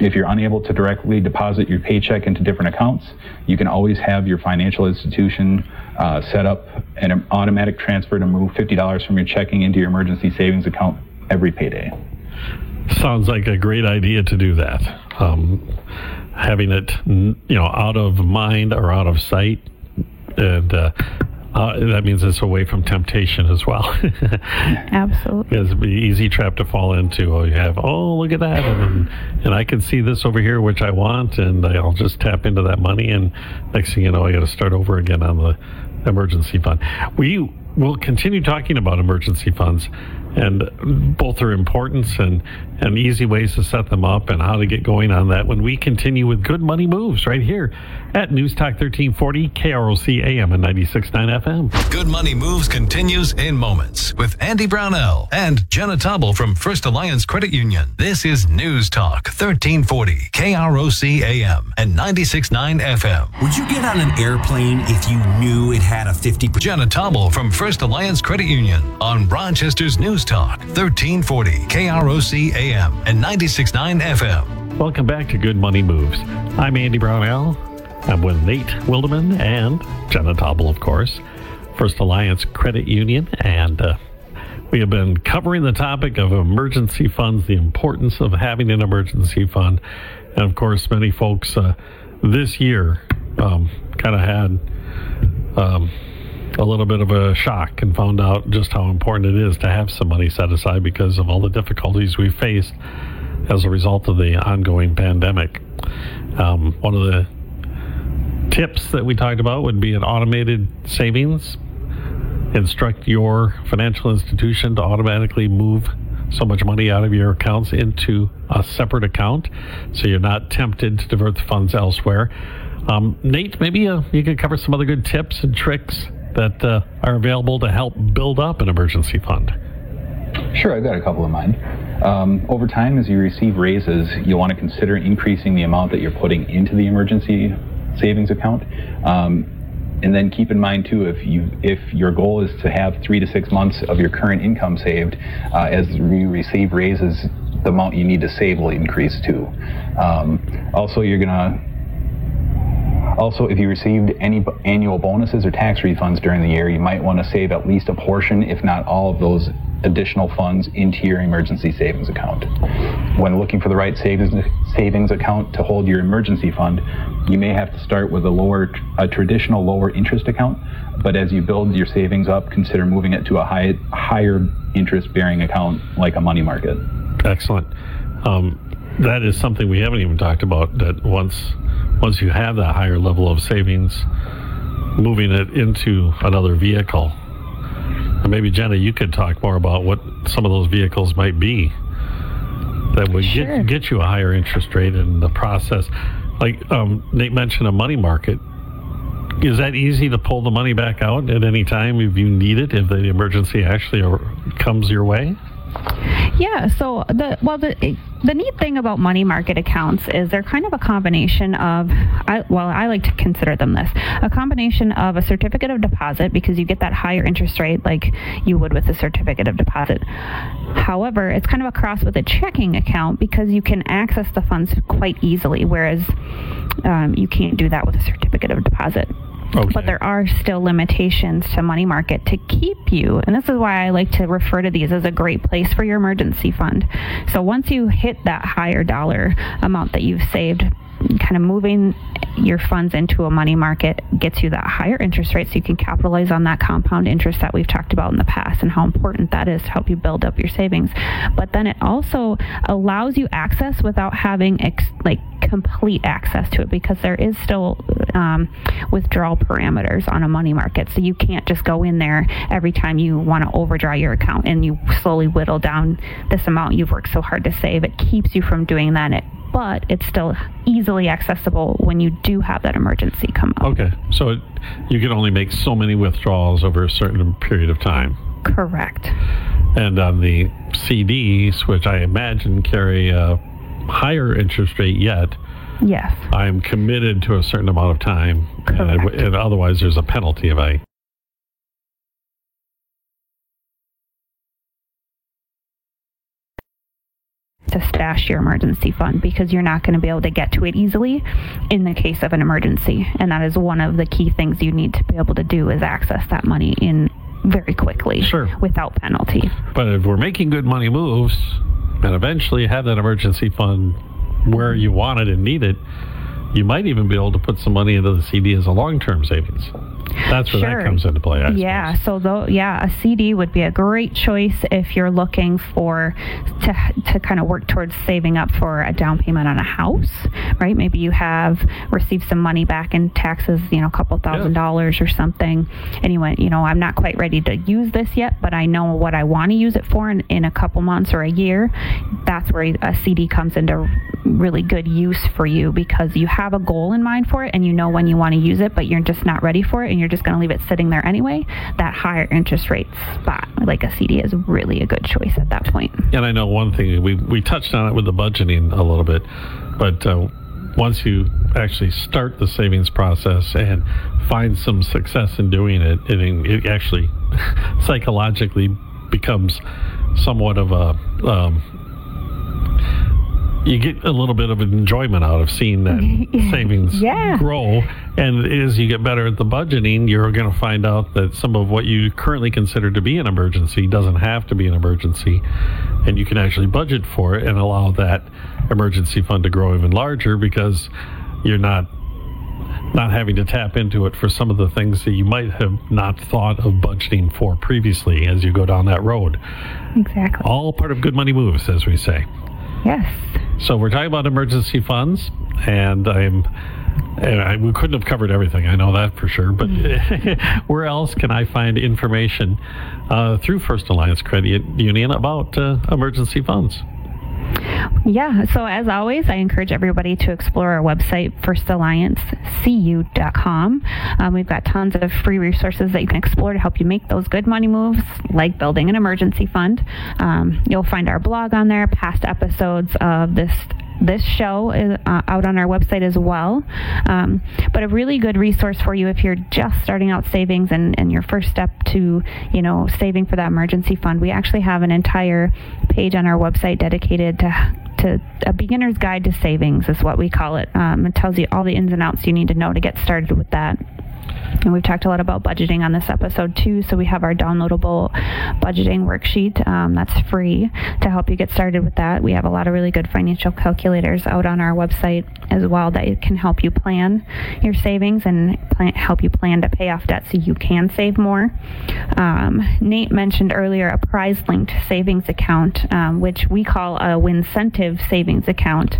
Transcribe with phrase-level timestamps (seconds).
[0.00, 3.06] If you're unable to directly deposit your paycheck into different accounts,
[3.46, 8.52] you can always have your financial institution uh, set up an automatic transfer to move
[8.52, 10.98] $50 from your checking into your emergency savings account
[11.30, 11.90] every payday.
[12.96, 14.80] Sounds like a great idea to do that.
[15.20, 15.68] Um,
[16.34, 19.60] having it, you know, out of mind or out of sight
[20.36, 20.92] and uh,
[21.54, 23.84] uh, that means it's away from temptation as well.
[24.42, 25.58] Absolutely.
[25.58, 27.34] It's an easy trap to fall into.
[27.34, 28.64] Oh, you have, oh, look at that.
[28.64, 29.08] And,
[29.44, 32.62] and I can see this over here, which I want, and I'll just tap into
[32.62, 33.10] that money.
[33.10, 33.32] And
[33.72, 35.58] next thing you know, I got to start over again on the
[36.06, 36.80] emergency fund.
[37.16, 39.88] We will continue talking about emergency funds
[40.36, 42.42] and both their importance and,
[42.80, 45.62] and easy ways to set them up and how to get going on that when
[45.62, 47.72] we continue with good money moves right here
[48.14, 51.90] at News Talk 1340 KROC AM and 96.9 FM.
[51.90, 57.26] Good Money Moves continues in moments with Andy Brownell and Jenna Taubel from First Alliance
[57.26, 57.90] Credit Union.
[57.96, 63.42] This is News Talk 1340 KROC AM and 96.9 FM.
[63.42, 66.58] Would you get on an airplane if you knew it had a 50%?
[66.58, 73.24] Jenna Taubel from First Alliance Credit Union on Rochester's News Talk 1340 KROC AM and
[73.24, 74.76] 96.9 FM.
[74.76, 76.18] Welcome back to Good Money Moves.
[76.58, 77.56] I'm Andy Brownell.
[78.02, 81.18] I'm with Nate Wildeman and Jenna Taubel, of course,
[81.78, 83.26] First Alliance Credit Union.
[83.40, 83.96] And uh,
[84.70, 89.46] we have been covering the topic of emergency funds, the importance of having an emergency
[89.46, 89.80] fund.
[90.36, 91.72] And of course, many folks uh,
[92.22, 93.00] this year
[93.38, 94.60] um, kind of had
[95.56, 95.90] um,
[96.58, 99.68] a little bit of a shock and found out just how important it is to
[99.68, 102.74] have some money set aside because of all the difficulties we faced
[103.48, 105.62] as a result of the ongoing pandemic.
[106.36, 107.26] Um, one of the
[108.50, 111.56] tips that we talked about would be an automated savings.
[112.54, 115.88] Instruct your financial institution to automatically move
[116.30, 119.48] so much money out of your accounts into a separate account
[119.92, 122.30] so you're not tempted to divert the funds elsewhere.
[122.88, 126.06] Um, Nate, maybe uh, you could cover some other good tips and tricks
[126.38, 129.52] that uh, are available to help build up an emergency fund.
[130.54, 131.56] Sure, I've got a couple in mind.
[132.04, 136.00] Um, over time, as you receive raises, you'll want to consider increasing the amount that
[136.00, 137.52] you're putting into the emergency
[137.98, 138.62] savings account.
[139.04, 139.52] Um,
[140.04, 143.18] and then keep in mind too, if you if your goal is to have three
[143.18, 145.16] to six months of your current income saved,
[145.52, 147.26] uh, as you receive raises,
[147.64, 149.48] the amount you need to save will increase too.
[149.98, 150.38] Um,
[150.72, 151.60] also, you're gonna
[153.18, 157.02] also, if you received any annual bonuses or tax refunds during the year, you might
[157.02, 159.50] want to save at least a portion, if not all of those
[159.84, 162.44] additional funds into your emergency savings account.
[163.18, 164.32] When looking for the right savings
[164.74, 166.80] savings account to hold your emergency fund,
[167.28, 170.58] you may have to start with a lower a traditional lower interest account,
[171.02, 175.12] but as you build your savings up, consider moving it to a high, higher interest
[175.12, 176.76] bearing account like a money market.
[177.24, 177.66] Excellent.
[178.24, 178.67] Um,
[179.00, 180.76] that is something we haven't even talked about.
[180.78, 181.52] That once
[182.00, 184.04] once you have that higher level of savings,
[184.96, 187.12] moving it into another vehicle.
[188.22, 191.72] And maybe Jenna, you could talk more about what some of those vehicles might be
[192.96, 193.58] that would Sure.
[193.58, 195.88] get get you a higher interest rate in the process.
[196.40, 198.38] Like um, Nate mentioned, a money market.
[199.42, 202.58] Is that easy to pull the money back out at any time if you need
[202.58, 202.74] it?
[202.74, 204.02] If the emergency actually
[204.58, 205.36] comes your way?
[206.38, 206.68] Yeah.
[206.68, 210.72] So the well the the neat thing about money market accounts is they're kind of
[210.72, 213.88] a combination of I, well I like to consider them this
[214.22, 218.12] a combination of a certificate of deposit because you get that higher interest rate like
[218.44, 220.02] you would with a certificate of deposit.
[220.04, 224.42] However, it's kind of a cross with a checking account because you can access the
[224.42, 226.02] funds quite easily, whereas
[226.84, 229.08] um, you can't do that with a certificate of deposit.
[229.54, 229.72] Okay.
[229.72, 233.20] But there are still limitations to money market to keep you.
[233.26, 235.84] And this is why I like to refer to these as a great place for
[235.84, 236.86] your emergency fund.
[237.32, 240.64] So once you hit that higher dollar amount that you've saved,
[241.20, 241.94] kind of moving
[242.36, 245.76] your funds into a money market gets you that higher interest rate so you can
[245.76, 249.30] capitalize on that compound interest that we've talked about in the past and how important
[249.30, 250.90] that is to help you build up your savings.
[251.36, 256.68] But then it also allows you access without having ex- like complete access to it
[256.68, 257.78] because there is still
[258.14, 258.48] um,
[258.92, 260.88] withdrawal parameters on a money market.
[260.94, 264.46] So you can't just go in there every time you want to overdraw your account
[264.46, 267.84] and you slowly whittle down this amount you've worked so hard to save.
[267.84, 269.12] It keeps you from doing that.
[269.12, 270.34] It, but it's still
[270.66, 273.64] easily accessible when you do have that emergency come up.
[273.64, 274.40] Okay, so it,
[274.90, 278.16] you can only make so many withdrawals over a certain period of time.
[278.44, 279.06] Correct.
[279.76, 283.36] And on the CDs, which I imagine carry a
[283.88, 285.34] higher interest rate yet,
[285.80, 286.12] Yes.
[286.32, 290.48] I'm committed to a certain amount of time, and, I- and otherwise there's a penalty
[290.48, 290.80] if I.
[297.68, 300.64] to stash your emergency fund because you're not going to be able to get to
[300.64, 301.22] it easily
[301.70, 304.72] in the case of an emergency and that is one of the key things you
[304.72, 307.08] need to be able to do is access that money in
[307.44, 308.48] very quickly Sure.
[308.60, 311.36] without penalty But if we're making good money moves,
[312.02, 313.94] and eventually have that emergency fund
[314.54, 315.76] where you want it and need it,
[316.54, 319.24] you might even be able to put some money into the CD as a long-term
[319.24, 319.68] savings.
[320.30, 320.78] That's where Sure.
[320.78, 321.42] that comes into play.
[321.42, 322.04] I yeah suppose.
[322.04, 326.14] so though yeah a cd would be a great choice if you're looking for
[326.62, 326.74] to
[327.12, 330.10] to kind of work towards saving up for a down payment on a house
[330.60, 331.58] right maybe you have
[331.90, 334.60] received some money back in taxes you know a couple thousand Yeah.
[334.62, 335.66] dollars or something
[336.02, 338.66] and you went you know i'm not quite ready to use this yet but i
[338.66, 341.30] know what i want to use it for in, in a couple months or a
[341.30, 341.70] year
[342.24, 343.88] that's where a cd comes into
[344.24, 347.64] really good use for you because you have a goal in mind for it and
[347.64, 349.90] you know when you want to use it but you're just not ready for it
[349.98, 351.44] and you're just going to leave it sitting there anyway
[351.78, 352.86] that higher interest rate
[353.20, 355.92] spot like a cd is really a good choice at that point.
[356.12, 359.04] And I know one thing we we touched on it with the budgeting a little
[359.04, 359.22] bit,
[359.78, 360.28] but uh,
[360.76, 363.82] once you actually start the savings process and
[364.28, 367.10] find some success in doing it, it, it actually
[367.84, 368.68] psychologically
[369.10, 369.60] becomes
[370.16, 371.62] somewhat of a um,
[373.66, 376.00] you get a little bit of enjoyment out of seeing that
[376.50, 377.36] savings Yeah.
[377.38, 377.82] grow.
[378.18, 381.54] And as you get better at the budgeting, you're going to find out that some
[381.54, 385.40] of what you currently consider to be an emergency doesn't have to be an emergency.
[386.04, 388.24] And you can actually budget for it and allow that
[388.72, 390.90] emergency fund to grow even larger because
[391.44, 391.86] you're not
[392.92, 395.78] not having to tap into it for some of the things that you might have
[395.90, 399.38] not thought of budgeting for previously as you go down that road.
[399.94, 402.26] exactly All part of good money moves, as we say.
[402.84, 403.06] yes
[403.60, 405.30] So we're talking about emergency funds,
[405.66, 406.44] and I'm.
[407.20, 408.66] And I, we couldn't have covered everything.
[408.66, 409.52] I know that for sure.
[409.52, 409.68] But
[410.66, 412.58] where else can I find information
[413.10, 416.78] uh, through First Alliance Credit Union about uh, emergency funds?
[418.04, 423.82] Yeah, so as always, I encourage everybody to explore our website, firstalliancecu.com.
[424.18, 427.08] Um, we've got tons of free resources that you can explore to help you make
[427.08, 428.00] those good money moves,
[428.32, 429.84] like building an emergency fund.
[430.18, 433.52] Um, you'll find our blog on there, past episodes of this
[434.00, 436.64] this show is uh, out on our website as well.
[437.06, 440.98] Um, but a really good resource for you if you're just starting out savings and,
[440.98, 444.20] and your first step to, you know, saving for that emergency fund.
[444.20, 445.52] We actually have an entire
[445.88, 450.30] page on our website dedicated to to a beginner's guide to savings is what we
[450.30, 450.68] call it.
[450.74, 452.96] Um, it tells you all the ins and outs you need to know to get
[452.98, 453.76] started with that.
[454.62, 456.82] And we've talked a lot about budgeting on this episode too.
[456.82, 458.10] So we have our downloadable
[458.60, 460.70] budgeting worksheet um, that's free
[461.02, 462.22] to help you get started with that.
[462.22, 465.90] We have a lot of really good financial calculators out on our website as well
[465.92, 467.24] that can help you plan
[467.62, 471.18] your savings and plan, help you plan to pay off debt so you can save
[471.18, 471.50] more.
[472.16, 478.00] Um, Nate mentioned earlier a prize linked savings account, um, which we call a Wincentive
[478.08, 478.96] savings account.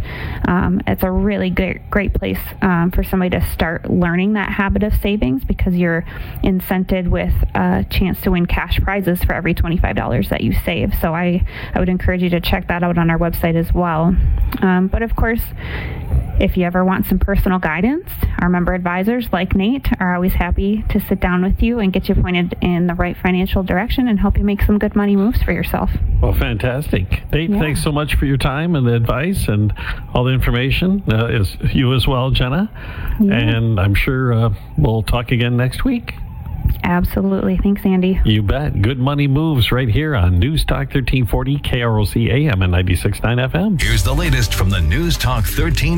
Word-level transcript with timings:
Um, 0.46 0.80
it's 0.86 1.02
a 1.02 1.10
really 1.10 1.50
great, 1.50 1.90
great 1.90 2.14
place 2.14 2.40
um, 2.62 2.90
for 2.90 3.02
somebody 3.02 3.38
to 3.38 3.46
start 3.52 3.90
learning 3.90 4.34
that 4.34 4.50
habit 4.50 4.82
of 4.82 4.92
savings 5.18 5.44
because 5.44 5.74
you're 5.74 6.04
incented 6.44 7.09
with 7.09 7.33
a 7.54 7.85
chance 7.90 8.20
to 8.22 8.31
win 8.31 8.46
cash 8.46 8.81
prizes 8.81 9.22
for 9.24 9.35
every 9.35 9.54
$25 9.54 10.28
that 10.28 10.42
you 10.42 10.52
save. 10.64 10.94
So 11.00 11.14
I, 11.14 11.44
I 11.74 11.78
would 11.78 11.88
encourage 11.88 12.22
you 12.22 12.31
to 12.31 12.40
check 12.40 12.68
that 12.68 12.83
out 12.83 12.98
on 12.98 13.11
our 13.11 13.18
website 13.18 13.57
as 13.57 13.72
well. 13.72 14.16
Um, 14.61 14.88
but 14.88 15.02
of 15.02 15.16
course, 15.16 15.42
if 16.40 16.57
you 16.57 16.64
ever 16.64 16.85
want 16.85 17.07
some 17.07 17.18
personal 17.18 17.59
guidance, 17.59 18.09
our 18.40 18.48
member 18.48 18.72
advisors 18.74 19.29
like 19.33 19.55
Nate 19.55 19.87
are 20.01 20.14
always 20.14 20.33
happy 20.33 20.85
to 20.90 21.01
sit 21.01 21.20
down 21.20 21.42
with 21.42 21.62
you 21.62 21.79
and 21.81 21.92
get 21.92 22.09
you 22.09 22.14
pointed 22.14 22.57
in 22.61 22.87
the 22.87 22.94
right 22.94 23.16
financial 23.16 23.62
direction 23.62 24.09
and 24.09 24.18
help 24.20 24.38
you 24.38 24.44
make 24.44 24.62
some 24.62 24.79
good 24.79 24.94
money 24.94 25.16
moves 25.16 25.42
for 25.42 25.53
yourself. 25.53 25.90
Well, 26.22 26.33
fantastic. 26.35 27.22
Nate, 27.33 27.51
Yeah. 27.51 27.59
thanks 27.59 27.83
so 27.83 27.90
much 27.92 28.14
for 28.14 28.27
your 28.27 28.37
time 28.38 28.77
and 28.77 28.87
the 28.87 28.94
advice 28.94 29.48
and 29.48 29.72
all 30.14 30.24
the 30.24 30.33
information. 30.33 31.03
Uh, 31.12 31.27
is 31.27 31.57
you 31.72 31.94
as 31.94 32.07
well, 32.07 32.31
Jenna. 32.31 32.70
And 33.18 33.79
I'm 33.81 33.94
sure 33.94 34.33
uh, 34.33 34.55
we'll 34.77 35.03
talk 35.03 35.33
again 35.33 35.57
next 35.57 35.85
week. 35.85 36.14
Absolutely. 36.85 37.57
Thanks, 37.57 37.85
Andy. 37.85 38.20
You 38.24 38.42
bet. 38.42 38.83
Good 38.83 38.98
money 38.98 39.27
moves 39.27 39.72
right 39.72 39.88
here 39.88 40.14
on 40.14 40.38
News 40.38 40.64
Talk 40.64 40.92
1340 40.94 41.59
KROC 41.59 42.31
AM 42.31 42.62
and 42.62 42.72
96.9 42.72 43.51
FM. 43.51 43.81
Here's 43.81 44.03
the 44.05 44.14
latest 44.14 44.55
from 44.55 44.68
the 44.70 44.81
News 44.81 45.16
Talk 45.16 45.44
1340 45.44 45.96